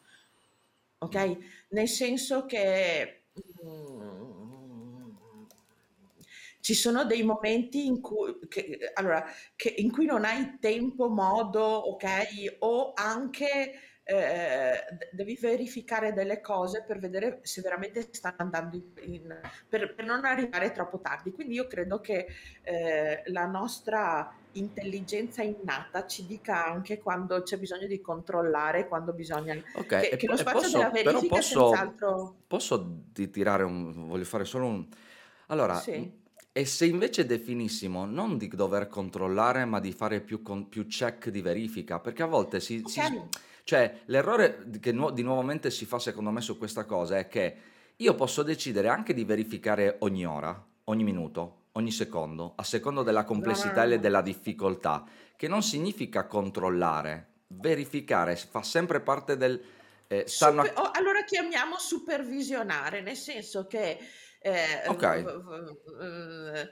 Mh. 1.01 1.03
Okay? 1.03 1.37
Nel 1.69 1.87
senso 1.89 2.45
che, 2.45 3.23
mhmm, 3.63 5.17
ci 6.61 6.73
sono 6.73 7.03
dei 7.05 7.23
momenti 7.23 7.85
in 7.85 7.99
cui 7.99 8.37
che 8.47 8.91
allora, 8.93 9.25
che 9.55 9.73
in 9.77 9.91
cui 9.91 10.05
non 10.05 10.23
hai 10.23 10.57
tempo, 10.59 11.09
modo, 11.09 11.89
okay, 11.91 12.55
o 12.59 12.93
anche, 12.95 13.73
d 14.05 15.09
devi 15.11 15.35
verificare 15.39 16.13
delle 16.13 16.39
cose 16.41 16.83
per 16.85 16.99
vedere 16.99 17.39
se 17.43 17.61
veramente 17.61 18.07
stanno 18.11 18.35
andando 18.39 18.75
in 18.77 19.13
in 19.13 19.39
per 19.69 19.93
per 19.95 20.05
non 20.05 20.23
arrivare 20.25 20.71
troppo 20.71 20.99
tardi. 21.01 21.31
Quindi 21.31 21.55
io 21.55 21.67
credo 21.67 21.99
che, 21.99 22.27
ehm, 22.63 23.21
la 23.33 23.45
nostra 23.45 24.33
intelligenza 24.53 25.41
innata 25.43 26.05
ci 26.05 26.25
dica 26.25 26.65
anche 26.65 26.99
quando 27.01 27.41
c'è 27.43 27.57
bisogno 27.57 27.87
di 27.87 28.01
controllare, 28.01 28.87
quando 28.87 29.13
bisogna 29.13 29.55
Okay, 29.75 30.07
che 30.09 30.09
e 30.09 30.17
che 30.17 30.27
lo 30.27 30.35
spazio 30.37 30.69
della 30.69 30.89
posso 30.89 30.99
però 31.01 31.25
verifica 31.25 31.39
è 31.39 31.41
posso 31.41 31.43
senz'altro 31.43 32.37
posso 32.45 33.05
tirare 33.31 33.63
un 33.63 34.07
voglio 34.07 34.23
fare 34.25 34.45
solo 34.45 34.67
un 34.67 34.87
allora, 35.47 35.83
Sì. 35.83 36.21
e 36.51 36.65
se 36.65 36.85
invece 36.85 37.25
definissimo 37.25 38.05
non 38.05 38.37
di 38.37 38.47
dover 38.47 38.87
controllare, 38.87 39.65
ma 39.65 39.79
di 39.79 39.91
fare 39.91 40.21
più 40.21 40.41
con 40.43 40.69
più 40.69 40.85
check 40.87 41.29
di 41.29 41.41
verifica? 41.41 41.99
Perché 41.99 42.21
a 42.23 42.27
volte 42.27 42.59
si 42.59 42.83
si 42.87 43.01
Okay. 43.01 43.29
cioè 43.63 44.01
l'errore 44.05 44.69
che 44.79 44.91
nuo 44.91 45.09
di 45.09 45.23
nuovamente 45.23 45.71
si 45.71 45.85
fa 45.85 45.97
secondo 45.99 46.29
me 46.31 46.41
su 46.41 46.57
questa 46.57 46.85
cosa 46.85 47.17
è 47.17 47.27
che 47.27 47.55
io 47.97 48.15
posso 48.15 48.43
decidere 48.43 48.89
anche 48.89 49.13
di 49.13 49.23
verificare 49.25 49.97
ogni 50.01 50.25
ora, 50.25 50.63
ogni 50.85 51.03
minuto, 51.03 51.62
ogni 51.73 51.91
secondo, 51.91 52.53
a 52.55 52.63
secondo 52.63 53.03
della 53.03 53.23
complessità 53.23 53.83
e 53.85 53.99
della 53.99 54.21
difficoltà, 54.21 55.05
che 55.35 55.47
non 55.47 55.63
significa 55.63 56.27
controllare. 56.27 57.29
Verificare 57.47 58.35
fa 58.35 58.63
sempre 58.63 59.01
parte 59.01 59.37
del 59.37 59.61
ehm, 60.07 60.25
stanno 60.25 60.61
Supe 60.61 60.71
a 60.73 60.73
o 60.75 60.89
allora 60.91 61.23
chiamiamo 61.25 61.77
supervisionare, 61.77 63.01
nel 63.01 63.17
senso 63.17 63.67
che, 63.67 63.99
v 64.41 64.47
Okay. 64.87 65.23
v 65.23 65.43
v 65.43 65.47
uhm, 65.47 65.77
mhmm, 65.99 66.69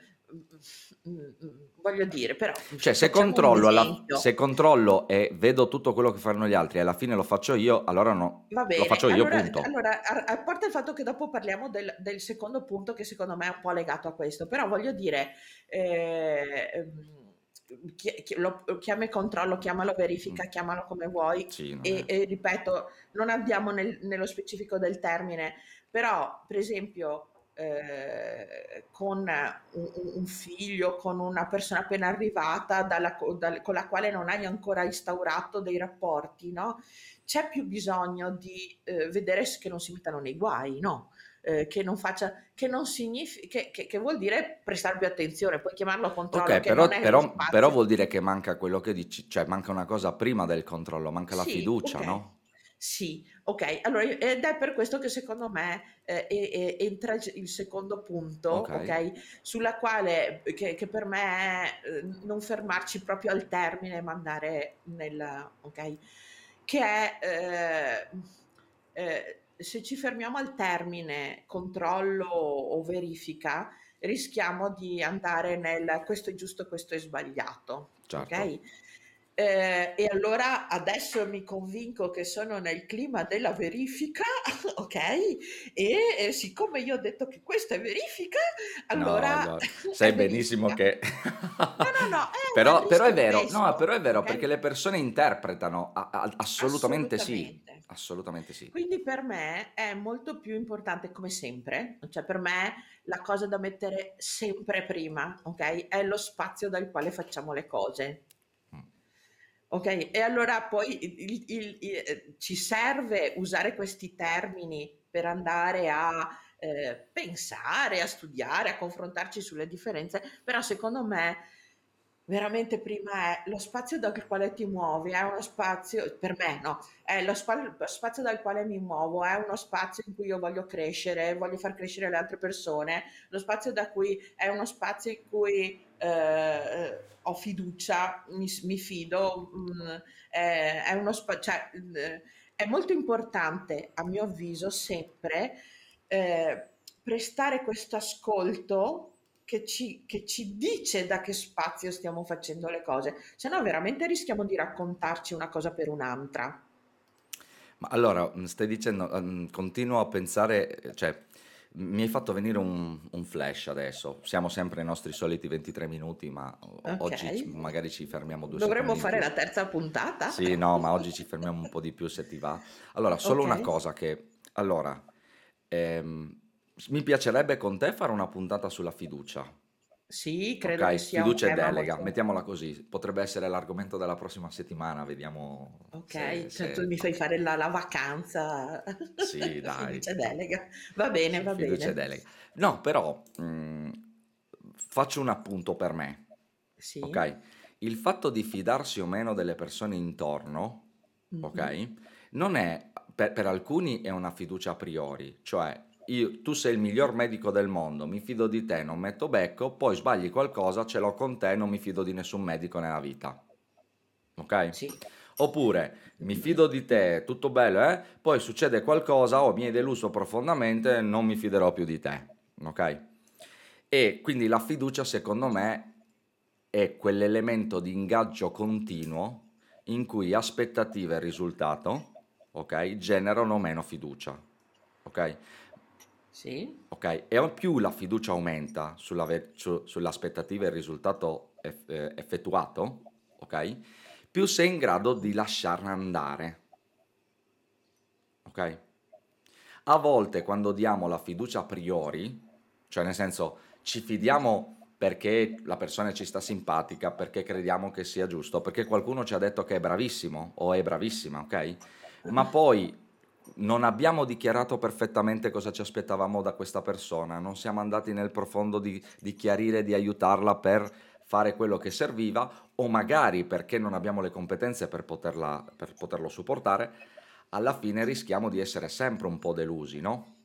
voglio 1.81 2.05
dire, 2.05 2.35
però 2.35 2.53
Cioè 2.77 2.93
se 2.93 3.09
controllo 3.09 3.67
alla 3.67 4.05
se 4.07 4.33
controllo 4.33 5.07
e 5.07 5.31
vedo 5.33 5.67
tutto 5.67 5.93
quello 5.93 6.11
che 6.11 6.19
fanno 6.19 6.47
gli 6.47 6.53
altri 6.53 6.77
e 6.77 6.81
alla 6.81 6.93
fine 6.93 7.15
lo 7.15 7.23
faccio 7.23 7.53
io, 7.53 7.83
allora 7.83 8.13
no 8.13 8.47
Va 8.53 8.65
lo 8.73 8.85
bene, 8.85 8.85
faccio 8.85 9.09
io, 9.09 9.25
allora 9.25 9.27
punto. 9.27 9.61
allora 9.61 10.01
a 10.03 10.23
a 10.25 10.43
parte 10.43 10.65
il 10.65 10.71
fatto 10.73 10.91
che 10.91 11.03
dopo 11.03 11.29
parliamo 11.29 11.69
del 11.69 11.95
del 11.99 12.19
secondo 12.19 12.65
punto 12.65 12.93
che 12.93 13.05
secondo 13.05 13.37
me 13.37 13.45
è 13.45 13.55
un 13.55 13.61
po' 13.61 13.71
legato 13.71 14.09
a 14.09 14.13
questo, 14.13 14.45
però 14.47 14.67
voglio 14.67 14.91
dire, 14.91 15.35
ehm, 15.69 16.91
chi 17.95 18.11
chi 18.23 18.35
lo 18.35 18.63
chiama 18.79 19.07
controllo, 19.07 19.57
chiamalo 19.57 19.93
verifica, 19.95 20.47
chiamalo 20.49 20.83
come 20.85 21.07
vuoi 21.07 21.47
Sì, 21.47 21.77
e 21.79 22.03
e 22.05 22.25
ripeto, 22.25 22.89
non 23.13 23.29
andiamo 23.29 23.71
nel 23.71 23.99
nello 24.01 24.25
specifico 24.25 24.77
del 24.77 24.99
termine, 24.99 25.53
però 25.89 26.43
per 26.45 26.57
esempio, 26.57 27.30
ehm, 27.61 28.83
con 28.91 29.25
u 29.71 29.79
u 29.81 30.11
un 30.19 30.25
figlio, 30.25 30.95
con 30.97 31.19
una 31.19 31.47
persona 31.47 31.81
appena 31.81 32.07
arrivata 32.07 32.83
dalla 32.83 33.17
dal 33.37 33.61
con 33.61 33.73
la 33.75 33.87
quale 33.87 34.11
non 34.11 34.29
hai 34.29 34.45
ancora 34.45 34.83
instaurato 34.83 35.61
dei 35.61 35.77
rapporti, 35.77 36.51
no, 36.51 36.79
c'è 37.25 37.49
più 37.49 37.65
bisogno 37.65 38.31
di, 38.31 38.77
uhm, 38.85 39.09
vedere 39.11 39.43
che 39.59 39.69
non 39.69 39.79
si 39.79 39.91
mettano 39.93 40.19
nei 40.19 40.37
guai, 40.37 40.79
no, 40.79 41.11
ehm, 41.41 41.67
che 41.67 41.83
non 41.83 41.97
faccia 41.97 42.33
che 42.53 42.67
non 42.67 42.85
signifi 42.85 43.47
che 43.47 43.69
che 43.71 43.85
che 43.87 43.97
vuol 43.99 44.17
dire 44.17 44.61
prestar 44.63 44.97
più 44.97 45.07
attenzione, 45.07 45.59
puoi 45.61 45.73
chiamarlo 45.73 46.11
controllo, 46.13 46.59
non 46.59 46.63
però 46.63 46.97
però 46.97 47.35
però 47.49 47.69
vuol 47.69 47.87
dire 47.87 48.07
che 48.07 48.21
manca 48.21 48.55
quello 48.55 48.79
che 48.79 48.93
dici 48.93 49.29
cioè 49.29 49.45
manca 49.45 49.71
una 49.71 49.83
cosa 49.85 50.13
prima 50.13 50.45
del 50.45 50.63
controllo, 50.63 51.11
manca 51.11 51.35
la 51.35 51.43
Sì, 51.43 51.45
fiducia, 51.45 52.01
okay. 52.01 52.01
no? 52.01 52.40
Sì, 52.83 53.23
okay. 53.43 53.77
Allora 53.83 54.01
ed 54.01 54.43
è 54.43 54.57
per 54.57 54.73
questo 54.73 54.97
che 54.97 55.07
secondo 55.07 55.49
me, 55.51 56.01
ehm, 56.03 56.25
e 56.27 56.49
e 56.79 56.85
entra 56.87 57.13
il 57.35 57.47
secondo 57.47 58.01
punto, 58.01 58.49
Okay. 58.51 58.71
okay, 58.73 59.13
sulla 59.43 59.77
quale 59.77 60.41
che 60.55 60.73
che 60.73 60.87
per 60.87 61.05
me 61.05 61.19
è, 61.83 62.01
uhm, 62.01 62.21
non 62.25 62.41
fermarci 62.41 63.03
proprio 63.03 63.29
al 63.33 63.47
termine, 63.47 64.01
ma 64.01 64.13
andare 64.13 64.79
nel 64.85 65.57
okay, 65.59 65.99
che 66.63 66.79
è, 66.83 67.19
ehm, 68.11 68.21
ehm, 68.93 69.21
se 69.55 69.83
ci 69.83 69.95
fermiamo 69.95 70.37
al 70.39 70.55
termine 70.55 71.43
controllo 71.45 72.25
o 72.25 72.81
verifica, 72.81 73.69
rischiamo 73.99 74.73
di 74.73 75.03
andare 75.03 75.55
nel: 75.55 76.01
"Questo 76.03 76.31
è 76.31 76.33
giusto, 76.33 76.67
questo 76.67 76.95
è 76.95 76.97
sbagliato", 76.97 77.97
Certo. 78.07 78.41
okay? 78.41 78.59
Ehm, 79.33 79.93
e 79.95 80.07
allora 80.11 80.67
adesso 80.67 81.25
mi 81.27 81.43
convinco 81.43 82.09
che 82.11 82.23
sono 82.25 82.59
nel 82.59 82.85
clima 82.85 83.23
della 83.23 83.53
verifica, 83.53 84.23
okay, 84.75 85.37
e 85.73 85.97
e 86.17 86.31
siccome 86.33 86.81
io 86.81 86.95
ho 86.95 86.99
detto 86.99 87.27
che 87.27 87.41
questa 87.41 87.75
è 87.75 87.81
verifica, 87.81 88.39
No, 88.93 89.11
allora 89.11 89.35
no, 89.37 89.57
è 89.57 89.67
sai 89.89 90.13
benissimo 90.13 90.73
verifica. 90.73 90.73
che 90.73 90.99
No, 91.79 91.89
no, 91.91 92.07
no, 92.07 92.23
eh, 92.33 92.61
il 92.69 92.77
però 92.77 92.85
però 92.85 93.05
è 93.05 93.13
è 93.13 93.13
vero, 93.13 93.47
no, 93.49 93.73
però 93.75 93.93
è 93.93 94.01
vero 94.01 94.23
perché 94.25 94.45
okay? 94.45 94.47
le 94.47 94.59
persone 94.59 94.97
interpretano, 94.97 95.91
a 95.93 96.09
a 96.11 96.33
assolutamente 96.37 97.17
sì, 97.17 97.63
Assolutamente. 97.63 97.85
assolutamente 97.87 98.53
sì. 98.53 98.69
Quindi 98.69 99.01
per 99.01 99.21
me 99.23 99.73
è 99.73 99.93
molto 99.93 100.39
più 100.39 100.55
importante, 100.55 101.11
come 101.11 101.29
sempre, 101.29 101.99
cioè 102.09 102.23
per 102.23 102.37
me 102.39 102.75
la 103.03 103.19
cosa 103.21 103.47
da 103.47 103.57
mettere 103.57 104.15
sempre 104.17 104.85
prima, 104.85 105.39
okay, 105.43 105.87
è 105.89 106.03
lo 106.03 106.17
spazio 106.17 106.69
dal 106.69 106.89
quale 106.89 107.11
facciamo 107.11 107.51
le 107.53 107.67
cose. 107.67 108.23
Okay, 109.73 110.09
e 110.11 110.19
allora 110.19 110.63
poi 110.63 111.01
il 111.05 111.45
il 111.47 111.77
i 111.79 111.91
ehm, 111.95 112.35
ci 112.37 112.55
serve 112.57 113.33
usare 113.37 113.73
questi 113.73 114.15
termini 114.15 114.91
per 115.09 115.25
andare 115.25 115.89
a, 115.89 116.27
ehm, 116.59 117.05
pensare, 117.13 118.01
a 118.01 118.07
studiare, 118.07 118.69
a 118.71 118.77
confrontarci 118.77 119.39
sulle 119.39 119.67
differenze, 119.67 120.21
però 120.43 120.61
secondo 120.61 121.05
me 121.05 121.37
veramente 122.25 122.79
prima 122.81 123.11
è 123.43 123.43
lo 123.49 123.57
spazio 123.59 123.97
dal 123.97 124.27
quale 124.27 124.53
ti 124.53 124.65
muovi, 124.65 125.11
è 125.11 125.21
uno 125.21 125.41
spazio 125.41 126.17
per 126.19 126.35
me, 126.37 126.59
no, 126.61 126.79
è 127.03 127.23
lo 127.23 127.33
spa 127.33 127.73
spazio 127.87 128.23
dal 128.23 128.41
quale 128.41 128.65
mi 128.65 128.77
muovo, 128.77 129.23
è 129.23 129.35
uno 129.35 129.55
spazio 129.55 130.03
in 130.05 130.15
cui 130.15 130.27
io 130.27 130.39
voglio 130.39 130.65
crescere, 130.65 131.33
voglio 131.35 131.57
far 131.57 131.75
crescere 131.75 132.09
le 132.09 132.17
altre 132.17 132.37
persone, 132.37 133.03
lo 133.29 133.39
spazio 133.39 133.71
da 133.71 133.89
cui 133.89 134.17
è 134.35 134.47
uno 134.49 134.65
spazio 134.65 135.11
in 135.11 135.27
cui, 135.29 135.85
ehm, 136.01 136.97
ho 137.23 137.33
fiducia, 137.35 138.25
mi 138.29 138.47
mi 138.63 138.77
fido, 138.77 139.49
mhmm, 139.53 140.01
è 140.29 140.83
è 140.87 140.93
uno 140.93 141.11
spa 141.13 141.39
cioè, 141.39 141.69
mhmm, 141.73 141.93
è 142.55 142.65
molto 142.67 142.93
importante 142.93 143.91
a 143.93 144.03
mio 144.05 144.23
avviso 144.23 144.69
sempre, 144.69 145.53
ehm, 146.07 146.67
prestare 147.03 147.63
questo 147.63 147.95
ascolto 147.95 149.07
che 149.45 149.65
ci 149.65 150.03
che 150.05 150.25
ci 150.25 150.57
dice 150.57 151.07
da 151.07 151.21
che 151.21 151.33
spazio 151.33 151.91
stiamo 151.91 152.23
facendo 152.23 152.69
le 152.69 152.83
cose, 152.83 153.15
se 153.35 153.49
no 153.49 153.61
veramente 153.61 154.07
rischiamo 154.07 154.45
di 154.45 154.55
raccontarci 154.55 155.33
una 155.33 155.49
cosa 155.49 155.71
per 155.73 155.89
un'altra. 155.89 156.63
Ma 157.79 157.87
allora, 157.89 158.31
mhmm, 158.33 158.45
stai 158.45 158.67
dicendo 158.67 159.09
uhm, 159.11 159.49
continuo 159.49 159.99
a 159.99 160.07
pensare 160.07 160.79
cioè 160.93 161.25
mi 161.73 162.01
hai 162.01 162.07
fatto 162.09 162.33
venire 162.33 162.57
un 162.57 162.99
un 163.11 163.23
flash 163.25 163.67
adesso. 163.67 164.19
Siamo 164.23 164.49
sempre 164.49 164.81
ai 164.81 164.85
nostri 164.85 165.13
soliti 165.13 165.47
23 165.47 165.87
minuti, 165.87 166.29
ma 166.29 166.57
o 166.61 166.95
oggi 166.97 167.31
Okay. 167.31 167.45
magari 167.45 167.89
ci 167.89 168.05
fermiamo 168.07 168.47
2 168.47 168.59
Dovremmo 168.59 168.95
secondi 168.99 168.99
in 168.99 169.05
fare 169.05 169.19
la 169.19 169.31
terza 169.33 169.67
puntata? 169.67 170.33
Sì, 170.33 170.55
no, 170.55 170.77
ma 170.79 170.93
oggi 170.93 171.11
ci 171.11 171.25
fermiamo 171.25 171.59
un 171.59 171.67
po' 171.69 171.81
di 171.81 171.91
più 171.93 172.07
se 172.07 172.25
ti 172.25 172.37
va. 172.37 172.61
Allora, 172.93 173.17
solo 173.17 173.43
una 173.43 173.59
Okay. 173.59 173.59
cosa 173.59 173.91
che 173.93 174.29
allora, 174.53 175.03
ehm, 175.67 176.39
mi 176.89 177.03
piacerebbe 177.03 177.57
con 177.57 177.77
te 177.77 177.91
fare 177.93 178.11
una 178.11 178.27
puntata 178.27 178.69
sulla 178.69 178.91
fiducia. 178.91 179.51
Sì, 180.11 180.57
credo 180.59 180.85
che 180.87 180.97
sia 180.99 181.25
un 181.25 181.41
fiducia 181.41 181.47
e 181.47 181.51
tema 181.51 181.69
delega, 181.69 181.97
molto 181.97 182.01
mettiamola 182.01 182.43
così. 182.43 182.83
Potrebbe 182.83 183.21
essere 183.21 183.47
l'argomento 183.47 183.97
della 183.97 184.15
prossima 184.15 184.49
settimana, 184.51 185.03
vediamo 185.05 185.77
se 186.05 186.23
Okay, 186.23 186.51
cioè 186.53 186.71
tu 186.71 186.81
se 186.81 186.87
mi 186.87 186.97
fai 186.97 187.13
fare 187.13 187.37
la 187.37 187.55
la 187.55 187.67
vacanza 187.67 188.83
Sì, 189.15 189.59
dai. 189.61 190.03
fiducia 190.03 190.13
delega. 190.13 190.67
Va 190.95 191.09
bene, 191.09 191.41
Fi 191.41 191.43
va 191.43 191.53
fiducia 191.55 191.89
e 191.89 191.93
bene. 191.93 191.93
delega. 191.93 192.23
No, 192.55 192.81
però, 192.81 193.21
mhmm, 193.37 193.91
faccio 194.75 195.21
un 195.21 195.29
appunto 195.29 195.75
per 195.75 195.93
me, 195.93 196.25
Sì. 196.77 196.99
okay, 196.99 197.37
il 197.79 197.95
fatto 197.95 198.29
di 198.29 198.43
fidarsi 198.43 198.99
o 199.01 199.05
meno 199.05 199.33
delle 199.33 199.55
persone 199.55 199.95
intorno, 199.95 200.89
Mh-mh. 201.31 201.67
okay, 201.69 201.95
non 202.31 202.55
è 202.55 202.91
pe 203.15 203.31
per 203.31 203.45
alcuni 203.47 204.01
è 204.01 204.09
una 204.09 204.31
fiducia 204.31 204.71
a 204.71 204.75
priori, 204.75 205.39
cioè 205.43 205.89
io, 206.11 206.41
tu 206.41 206.53
sei 206.53 206.73
il 206.73 206.79
miglior 206.79 207.13
medico 207.13 207.51
del 207.51 207.67
mondo, 207.67 208.05
mi 208.05 208.19
fido 208.19 208.47
di 208.47 208.65
te, 208.65 208.83
non 208.83 208.99
metto 208.99 209.29
becco, 209.29 209.71
poi 209.71 209.95
sbagli 209.95 210.29
qualcosa, 210.29 210.85
ce 210.85 210.99
l'ho 210.99 211.13
con 211.13 211.37
te, 211.37 211.55
non 211.55 211.69
mi 211.69 211.79
fido 211.79 212.03
di 212.03 212.13
nessun 212.13 212.41
medico 212.41 212.79
nella 212.79 212.99
vita. 212.99 213.41
Ok? 214.35 214.75
Sì. 214.75 214.91
Oppure 215.37 216.13
mi 216.17 216.35
fido 216.35 216.67
di 216.67 216.85
te, 216.85 217.23
tutto 217.25 217.49
bello, 217.49 217.81
eh? 217.81 218.01
Poi 218.21 218.39
succede 218.39 218.83
qualcosa 218.83 219.41
o 219.41 219.47
oh, 219.47 219.53
mi 219.53 219.65
hai 219.65 219.71
deluso 219.71 220.09
profondamente, 220.09 221.01
non 221.01 221.25
mi 221.25 221.35
fiderò 221.35 221.71
più 221.71 221.85
di 221.85 221.99
te. 221.99 222.27
Ok? 222.63 223.01
E 223.87 224.19
quindi 224.21 224.47
la 224.47 224.59
fiducia, 224.59 225.03
secondo 225.03 225.47
me, 225.47 225.93
è 226.69 226.97
quell'elemento 226.97 227.79
di 227.79 227.91
ingaggio 227.91 228.51
continuo 228.51 229.49
in 229.85 230.05
cui 230.05 230.33
aspettative 230.33 231.15
e 231.15 231.19
risultato, 231.19 232.11
ok, 232.51 232.97
generano 232.97 233.57
meno 233.57 233.81
fiducia. 233.81 234.39
Ok? 235.03 235.37
Sì. 236.31 236.85
Ok, 236.87 237.25
e 237.27 237.49
più 237.49 237.79
la 237.79 237.91
fiducia 237.91 238.31
aumenta 238.31 238.95
sulla, 238.97 239.27
su, 239.53 239.83
sull'aspettativa 239.85 240.63
e 240.63 240.67
il 240.67 240.73
risultato 240.73 241.51
eff, 241.61 241.89
eh, 241.89 242.13
effettuato, 242.15 243.01
ok? 243.39 243.77
Più 244.31 244.45
sei 244.45 244.69
in 244.69 244.77
grado 244.77 245.13
di 245.13 245.33
lasciarne 245.33 245.89
andare. 245.89 246.59
Ok? 248.43 248.79
A 249.83 249.97
volte 249.97 250.41
quando 250.43 250.71
diamo 250.71 251.07
la 251.07 251.19
fiducia 251.19 251.59
a 251.59 251.65
priori, 251.65 252.41
cioè 252.87 253.03
nel 253.03 253.13
senso 253.13 253.57
ci 253.81 253.99
fidiamo 253.99 254.77
perché 254.97 255.57
la 255.63 255.77
persona 255.77 256.13
ci 256.13 256.25
sta 256.25 256.39
simpatica, 256.39 257.11
perché 257.11 257.43
crediamo 257.43 257.91
che 257.91 258.03
sia 258.03 258.27
giusto, 258.27 258.61
perché 258.61 258.85
qualcuno 258.85 259.25
ci 259.25 259.33
ha 259.33 259.39
detto 259.39 259.63
che 259.63 259.75
è 259.75 259.79
bravissimo 259.79 260.53
o 260.55 260.73
è 260.73 260.81
bravissima, 260.81 261.39
ok? 261.39 261.75
Ma 262.29 262.45
poi 262.45 263.00
non 263.55 263.83
abbiamo 263.83 264.25
dichiarato 264.25 264.77
perfettamente 264.77 265.51
cosa 265.51 265.71
ci 265.71 265.81
aspettavamo 265.81 266.41
da 266.41 266.53
questa 266.53 266.81
persona, 266.81 267.39
non 267.39 267.55
siamo 267.55 267.79
andati 267.79 268.13
nel 268.13 268.31
profondo 268.31 268.79
di, 268.79 269.03
di 269.19 269.35
chiarire, 269.35 269.83
di 269.83 269.93
aiutarla 269.93 270.55
per 270.55 270.91
fare 271.23 271.55
quello 271.55 271.77
che 271.77 271.91
serviva 271.91 272.51
o 272.75 272.87
magari 272.87 273.45
perché 273.45 273.77
non 273.77 273.93
abbiamo 273.93 274.21
le 274.21 274.31
competenze 274.31 274.87
per, 274.87 275.03
poterla, 275.03 275.65
per 275.75 275.93
poterlo 275.93 276.27
supportare, 276.27 276.91
alla 277.49 277.77
fine 277.77 278.03
rischiamo 278.03 278.49
di 278.49 278.59
essere 278.59 278.89
sempre 278.89 279.27
un 279.27 279.39
po' 279.39 279.53
delusi, 279.53 280.01
no? 280.01 280.35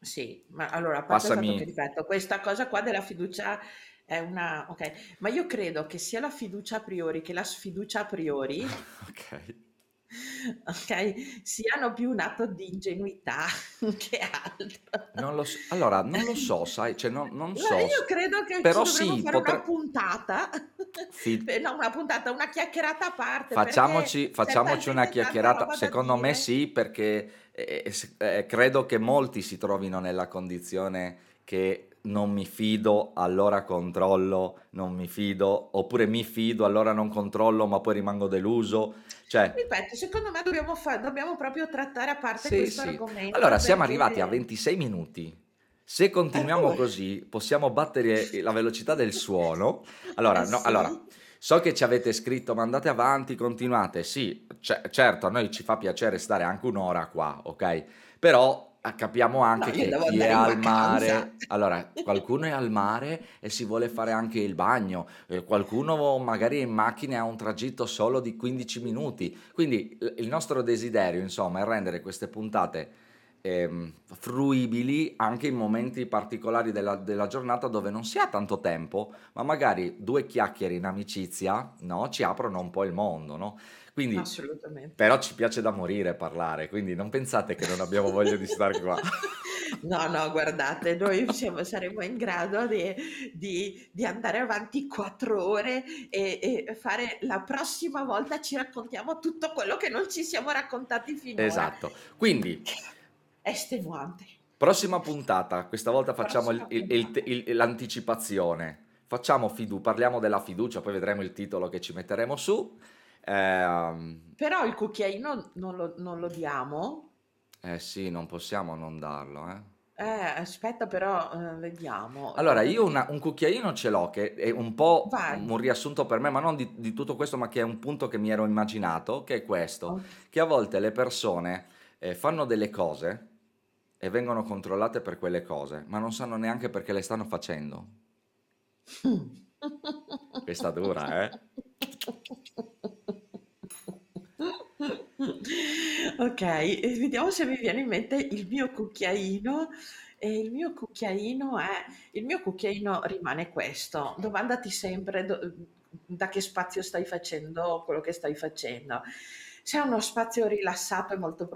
Sì, 0.00 0.44
ma 0.48 0.68
allora, 0.68 0.98
a 0.98 1.02
parte 1.02 1.28
Passami... 1.28 1.62
ripeto, 1.64 2.04
questa 2.04 2.40
cosa 2.40 2.68
qua 2.68 2.80
della 2.80 3.00
fiducia 3.00 3.58
è 4.04 4.18
una... 4.18 4.66
Ok, 4.70 5.16
ma 5.18 5.28
io 5.28 5.46
credo 5.46 5.86
che 5.86 5.98
sia 5.98 6.20
la 6.20 6.30
fiducia 6.30 6.76
a 6.76 6.80
priori 6.80 7.22
che 7.22 7.32
la 7.32 7.44
sfiducia 7.44 8.00
a 8.00 8.06
priori 8.06 8.64
Ok. 9.08 9.54
Ok, 10.64 11.42
siano 11.42 11.92
più 11.92 12.10
un 12.10 12.20
atto 12.20 12.46
di 12.46 12.72
ingenuità 12.72 13.46
che 13.98 14.18
altro. 14.18 14.78
Non 15.14 15.34
lo 15.34 15.44
so, 15.44 15.58
allora, 15.70 16.02
non 16.02 16.22
lo 16.24 16.34
so, 16.34 16.64
sai, 16.64 16.96
cioè 16.96 17.10
non, 17.10 17.30
non 17.32 17.56
so, 17.56 17.74
io 17.74 18.04
credo 18.06 18.44
che 18.44 18.56
ci 18.56 18.60
però 18.60 18.84
dovremmo 18.84 19.16
sì, 19.16 19.22
fare 19.22 19.36
una 19.36 19.44
potre... 19.44 19.62
puntata, 19.62 20.50
fi- 21.10 21.42
Eh, 21.46 21.58
no, 21.58 21.74
una 21.74 21.90
puntata, 21.90 22.30
una 22.30 22.48
chiacchierata 22.48 23.06
a 23.06 23.12
parte, 23.12 23.54
Facciamoci, 23.54 24.30
facciamoci 24.32 24.88
una 24.88 25.06
chiacchierata, 25.06 25.72
secondo 25.74 26.16
me 26.16 26.34
sì, 26.34 26.68
perché 26.68 27.50
eh, 27.52 27.82
eh, 27.84 28.38
eh, 28.38 28.46
credo 28.46 28.86
che 28.86 28.98
molti 28.98 29.42
si 29.42 29.58
trovino 29.58 29.98
nella 29.98 30.28
condizione 30.28 31.18
che 31.42 31.88
non 32.06 32.30
mi 32.32 32.46
fido, 32.46 33.12
allora 33.14 33.64
controllo, 33.64 34.60
non 34.70 34.94
mi 34.94 35.08
fido, 35.08 35.70
oppure 35.78 36.06
mi 36.06 36.24
fido, 36.24 36.64
allora 36.64 36.92
non 36.92 37.08
controllo, 37.08 37.66
ma 37.66 37.80
poi 37.80 37.94
rimango 37.94 38.28
deluso. 38.28 38.94
Cioè, 39.26 39.54
Ripeto, 39.54 39.96
secondo 39.96 40.30
me 40.30 40.42
dobbiamo, 40.42 40.74
fa- 40.76 40.98
dobbiamo 40.98 41.36
proprio 41.36 41.68
trattare 41.68 42.10
a 42.12 42.16
parte 42.16 42.48
sì, 42.48 42.54
questo 42.54 42.80
sì. 42.80 42.88
argomento 42.88 43.30
Allora, 43.30 43.58
siamo 43.58 43.82
arrivati 43.82 44.20
a 44.20 44.26
perché... 44.26 44.28
26 44.28 44.76
minuti. 44.76 45.44
Se 45.88 46.10
continuiamo 46.10 46.72
Oh, 46.72 46.74
così, 46.74 47.24
possiamo 47.28 47.70
battere 47.70 48.28
la 48.42 48.52
velocità 48.52 48.94
del 48.94 49.12
suono. 49.12 49.84
Allora, 50.14 50.42
eh 50.42 50.46
no, 50.46 50.60
allora, 50.62 51.04
so 51.38 51.60
che 51.60 51.74
ci 51.74 51.84
avete 51.84 52.12
scritto, 52.12 52.54
ma 52.54 52.62
andate 52.62 52.88
avanti, 52.88 53.34
continuate. 53.36 54.02
Sì, 54.02 54.46
ce- 54.60 54.82
certo, 54.90 55.26
a 55.26 55.30
noi 55.30 55.50
ci 55.50 55.62
fa 55.62 55.76
piacere 55.76 56.18
stare 56.18 56.42
anche 56.44 56.66
un'ora 56.66 57.06
qua, 57.08 57.40
ok? 57.44 57.84
Però 58.18 58.75
capiamo 58.94 59.38
no, 59.38 59.44
anche 59.44 59.70
io 59.70 59.98
che 59.98 60.10
chi 60.10 60.18
è 60.18 60.30
al 60.30 60.58
mare, 60.58 61.34
allora, 61.48 61.90
qualcuno 62.04 62.46
è 62.46 62.50
al 62.50 62.70
mare 62.70 63.24
e 63.40 63.50
si 63.50 63.64
vuole 63.64 63.88
fare 63.88 64.12
anche 64.12 64.40
il 64.40 64.54
bagno, 64.54 65.08
eh, 65.28 65.44
qualcuno 65.44 66.18
magari 66.18 66.60
in 66.60 66.70
macchina 66.70 67.18
ha 67.18 67.24
un 67.24 67.36
tragitto 67.36 67.86
solo 67.86 68.20
di 68.20 68.36
15 68.36 68.82
minuti. 68.82 69.36
Quindi 69.52 69.98
il 70.16 70.28
nostro 70.28 70.62
desiderio, 70.62 71.20
insomma, 71.20 71.60
è 71.60 71.64
rendere 71.64 72.00
queste 72.00 72.28
puntate 72.28 73.04
ehm, 73.40 73.92
fruibili 74.04 75.14
anche 75.16 75.46
in 75.46 75.54
momenti 75.54 76.06
particolari 76.06 76.72
della, 76.72 76.96
della 76.96 77.26
giornata 77.26 77.68
dove 77.68 77.90
non 77.90 78.04
si 78.04 78.18
ha 78.18 78.28
tanto 78.28 78.60
tempo, 78.60 79.12
ma 79.34 79.42
magari 79.42 79.96
due 79.98 80.26
chiacchiere 80.26 80.74
in 80.74 80.84
amicizia, 80.84 81.74
no, 81.80 82.08
ci 82.08 82.22
aprono 82.22 82.60
un 82.60 82.70
po' 82.70 82.84
il 82.84 82.92
mondo, 82.92 83.36
no? 83.36 83.58
Quindi, 83.92 84.16
Assolutamente. 84.16 84.92
però 84.94 85.18
ci 85.18 85.34
piace 85.34 85.62
da 85.62 85.70
morire 85.70 86.14
parlare, 86.14 86.68
quindi 86.68 86.94
non 86.94 87.08
pensate 87.08 87.54
che 87.54 87.66
non 87.66 87.80
abbiamo 87.80 88.10
voglia 88.10 88.36
di 88.36 88.46
stare 88.46 88.80
qua. 88.80 88.98
No, 89.82 90.06
no, 90.08 90.30
guardate, 90.30 90.94
noi 90.96 91.32
siamo- 91.32 91.64
saremo 91.64 92.02
in 92.02 92.16
grado 92.16 92.66
di, 92.66 92.94
di- 93.32 93.88
di 93.92 94.04
andare 94.04 94.38
avanti 94.38 94.86
quattro 94.86 95.44
ore 95.44 95.84
e, 96.08 96.64
e 96.66 96.74
fare 96.74 97.18
la 97.22 97.40
prossima 97.40 98.04
volta 98.04 98.40
ci 98.40 98.56
raccontiamo 98.56 99.18
tutto 99.18 99.50
quello 99.52 99.76
che 99.76 99.88
non 99.88 100.08
ci 100.08 100.22
siamo 100.22 100.50
raccontati 100.50 101.14
finora. 101.16 101.44
Esatto. 101.46 101.92
Quindi, 102.16 102.62
È 103.46 103.50
estenuante. 103.50 104.24
prossima 104.56 104.98
puntata, 104.98 105.66
questa 105.66 105.92
volta 105.92 106.14
facciamo 106.14 106.50
il- 106.50 106.66
il- 106.68 107.22
il- 107.26 107.54
l'anticipazione. 107.54 108.86
Facciamo 109.06 109.48
fidu, 109.48 109.80
parliamo 109.80 110.18
della 110.18 110.40
fiducia, 110.40 110.80
poi 110.80 110.94
vedremo 110.94 111.22
il 111.22 111.32
titolo 111.32 111.68
che 111.68 111.80
ci 111.80 111.92
metteremo 111.92 112.34
su. 112.34 112.76
Ehm, 113.24 114.32
Però 114.34 114.64
il 114.64 114.74
cucchiaino 114.74 115.50
non 115.54 115.76
lo, 115.76 115.94
non 115.98 116.18
lo 116.18 116.26
diamo. 116.26 117.10
eh 117.60 117.78
sì, 117.78 118.10
non 118.10 118.26
possiamo 118.26 118.74
non 118.74 118.98
darlo, 118.98 119.48
eh. 119.48 119.62
Eh, 119.94 120.40
aspetta, 120.40 120.88
però 120.88 121.30
eh, 121.32 121.54
vediamo. 121.54 122.32
Allora, 122.34 122.62
io 122.62 122.84
una- 122.84 123.06
un 123.10 123.20
cucchiaino 123.20 123.72
ce 123.74 123.90
l'ho 123.90 124.10
che 124.10 124.34
è 124.34 124.50
un 124.50 124.74
po' 124.74 125.06
Vai. 125.08 125.40
un 125.48 125.56
riassunto 125.56 126.04
per 126.04 126.18
me, 126.18 126.30
ma 126.30 126.40
non 126.40 126.56
di, 126.56 126.68
di 126.76 126.92
tutto 126.92 127.14
questo, 127.14 127.36
ma 127.36 127.46
che 127.46 127.60
è 127.60 127.62
un 127.62 127.78
punto 127.78 128.08
che 128.08 128.18
mi 128.18 128.30
ero 128.30 128.44
immaginato, 128.44 129.22
che 129.22 129.36
è 129.36 129.44
questo, 129.44 129.86
Oh. 129.86 130.00
che 130.30 130.40
a 130.40 130.44
volte 130.44 130.80
le 130.80 130.90
persone 130.90 131.66
eh, 131.98 132.14
fanno 132.14 132.44
delle 132.44 132.68
cose 132.70 133.28
e 133.98 134.10
vengono 134.10 134.42
controllate 134.42 135.00
per 135.00 135.18
quelle 135.18 135.42
cose, 135.42 135.84
ma 135.86 135.98
non 135.98 136.12
sanno 136.12 136.36
neanche 136.36 136.68
perché 136.70 136.92
le 136.92 137.02
stanno 137.02 137.24
facendo. 137.24 137.86
Questa 140.44 140.70
dura, 140.70 141.24
eh? 141.24 141.30
Ok, 146.18 146.40
e 146.42 146.96
vediamo 146.98 147.30
se 147.30 147.44
mi 147.44 147.56
viene 147.56 147.80
in 147.80 147.88
mente 147.88 148.16
il 148.16 148.46
mio 148.48 148.70
cucchiaino. 148.70 149.68
E 150.18 150.38
il 150.38 150.50
mio 150.50 150.72
cucchiaino 150.72 151.58
è, 151.58 151.68
il 152.12 152.24
mio 152.24 152.40
cucchiaino 152.40 153.02
rimane 153.04 153.50
questo. 153.50 154.14
Domandati 154.18 154.70
sempre 154.70 155.24
do- 155.26 155.52
da 155.90 156.28
che 156.28 156.40
spazio 156.40 156.82
stai 156.82 157.04
facendo 157.04 157.82
quello 157.84 158.00
che 158.00 158.12
stai 158.12 158.34
facendo. 158.34 159.02
Se 159.68 159.78
è 159.78 159.80
uno 159.80 159.98
spazio 159.98 160.46
rilassato 160.46 161.12
è 161.12 161.16
molto 161.16 161.48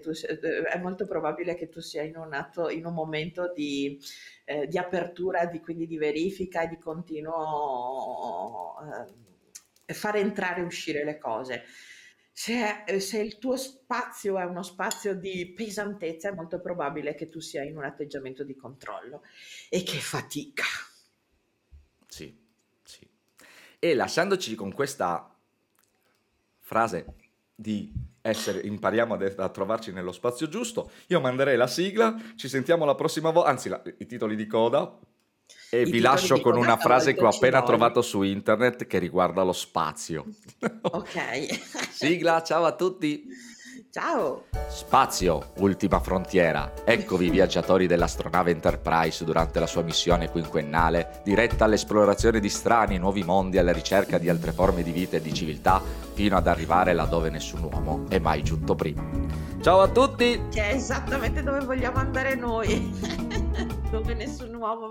tu, 0.00 0.10
eh, 0.10 0.62
è 0.64 0.80
molto 0.80 1.06
probabile 1.06 1.54
che 1.54 1.68
tu 1.68 1.78
sia 1.78 2.02
in 2.02 2.16
un 2.16 2.34
atto, 2.34 2.68
in 2.68 2.84
un 2.86 2.92
momento 2.92 3.52
di, 3.54 4.00
eh, 4.44 4.66
di 4.66 4.76
apertura, 4.78 5.46
di, 5.46 5.60
quindi 5.60 5.86
di 5.86 5.96
verifica 5.96 6.62
e 6.62 6.68
di 6.68 6.76
continuo 6.76 8.74
eh, 9.86 9.94
fare 9.94 10.18
entrare 10.18 10.62
e 10.62 10.64
uscire 10.64 11.04
le 11.04 11.16
cose. 11.16 11.62
Se, 12.32 12.82
è- 12.84 12.98
se 12.98 13.20
il 13.20 13.38
tuo 13.38 13.54
spazio 13.54 14.36
è 14.36 14.42
uno 14.42 14.64
spazio 14.64 15.14
di 15.14 15.52
pesantezza, 15.54 16.30
è 16.30 16.34
molto 16.34 16.60
probabile 16.60 17.14
che 17.14 17.28
tu 17.28 17.38
sia 17.38 17.62
in 17.62 17.76
un 17.76 17.84
atteggiamento 17.84 18.42
di 18.42 18.56
controllo 18.56 19.22
e 19.70 19.84
che 19.84 19.98
fatica. 19.98 20.64
Sì, 22.08 22.36
sì. 22.82 23.08
E 23.78 23.94
lasciandoci 23.94 24.56
con 24.56 24.72
questa 24.72 25.28
frase 26.64 27.04
di 27.54 27.92
essere, 28.22 28.60
impariamo 28.60 29.14
ad- 29.14 29.34
a 29.36 29.48
trovarci 29.50 29.92
nello 29.92 30.12
spazio 30.12 30.48
giusto, 30.48 30.90
io 31.08 31.20
manderei 31.20 31.56
la 31.58 31.66
sigla, 31.66 32.16
ci 32.36 32.48
sentiamo 32.48 32.86
la 32.86 32.94
prossima 32.94 33.30
volta, 33.30 33.50
anzi 33.50 33.68
la- 33.68 33.82
i 33.98 34.06
titoli 34.06 34.34
di 34.34 34.46
coda, 34.46 34.98
e 35.70 35.82
I 35.82 35.90
vi 35.90 36.00
lascio 36.00 36.40
con 36.40 36.56
una 36.56 36.72
a 36.72 36.76
frase 36.78 37.12
che 37.12 37.22
ho 37.22 37.28
appena 37.28 37.60
vogliono. 37.60 37.66
trovato 37.76 38.00
su 38.02 38.22
internet 38.22 38.86
che 38.86 38.98
riguarda 38.98 39.42
lo 39.42 39.52
spazio. 39.52 40.24
Ok. 40.80 41.18
Sigla, 41.92 42.42
ciao 42.42 42.64
a 42.64 42.74
tutti! 42.74 43.26
Ciao. 43.94 44.46
Spazio, 44.66 45.52
ultima 45.58 46.00
frontiera. 46.00 46.72
Eccovi 46.84 47.30
viaggiatori 47.30 47.86
dell'astronave 47.86 48.50
Enterprise 48.50 49.24
durante 49.24 49.60
la 49.60 49.68
sua 49.68 49.82
missione 49.82 50.32
quinquennale, 50.32 51.20
diretta 51.22 51.64
all'esplorazione 51.64 52.40
di 52.40 52.48
strani 52.48 52.98
nuovi 52.98 53.22
mondi 53.22 53.56
alla 53.56 53.70
ricerca 53.70 54.18
di 54.18 54.28
altre 54.28 54.50
forme 54.50 54.82
di 54.82 54.90
vita 54.90 55.18
e 55.18 55.20
di 55.20 55.32
civiltà, 55.32 55.80
fino 56.12 56.36
ad 56.36 56.48
arrivare 56.48 56.92
laddove 56.92 57.30
nessun 57.30 57.62
uomo 57.62 58.06
è 58.08 58.18
mai 58.18 58.42
giunto 58.42 58.74
prima. 58.74 59.00
Ciao 59.62 59.80
a 59.82 59.86
tutti! 59.86 60.40
Che 60.50 60.70
è 60.70 60.74
esattamente 60.74 61.44
dove 61.44 61.60
vogliamo 61.60 61.98
andare 61.98 62.34
noi, 62.34 62.92
dove 63.92 64.12
nessun 64.14 64.52
uomo 64.56 64.82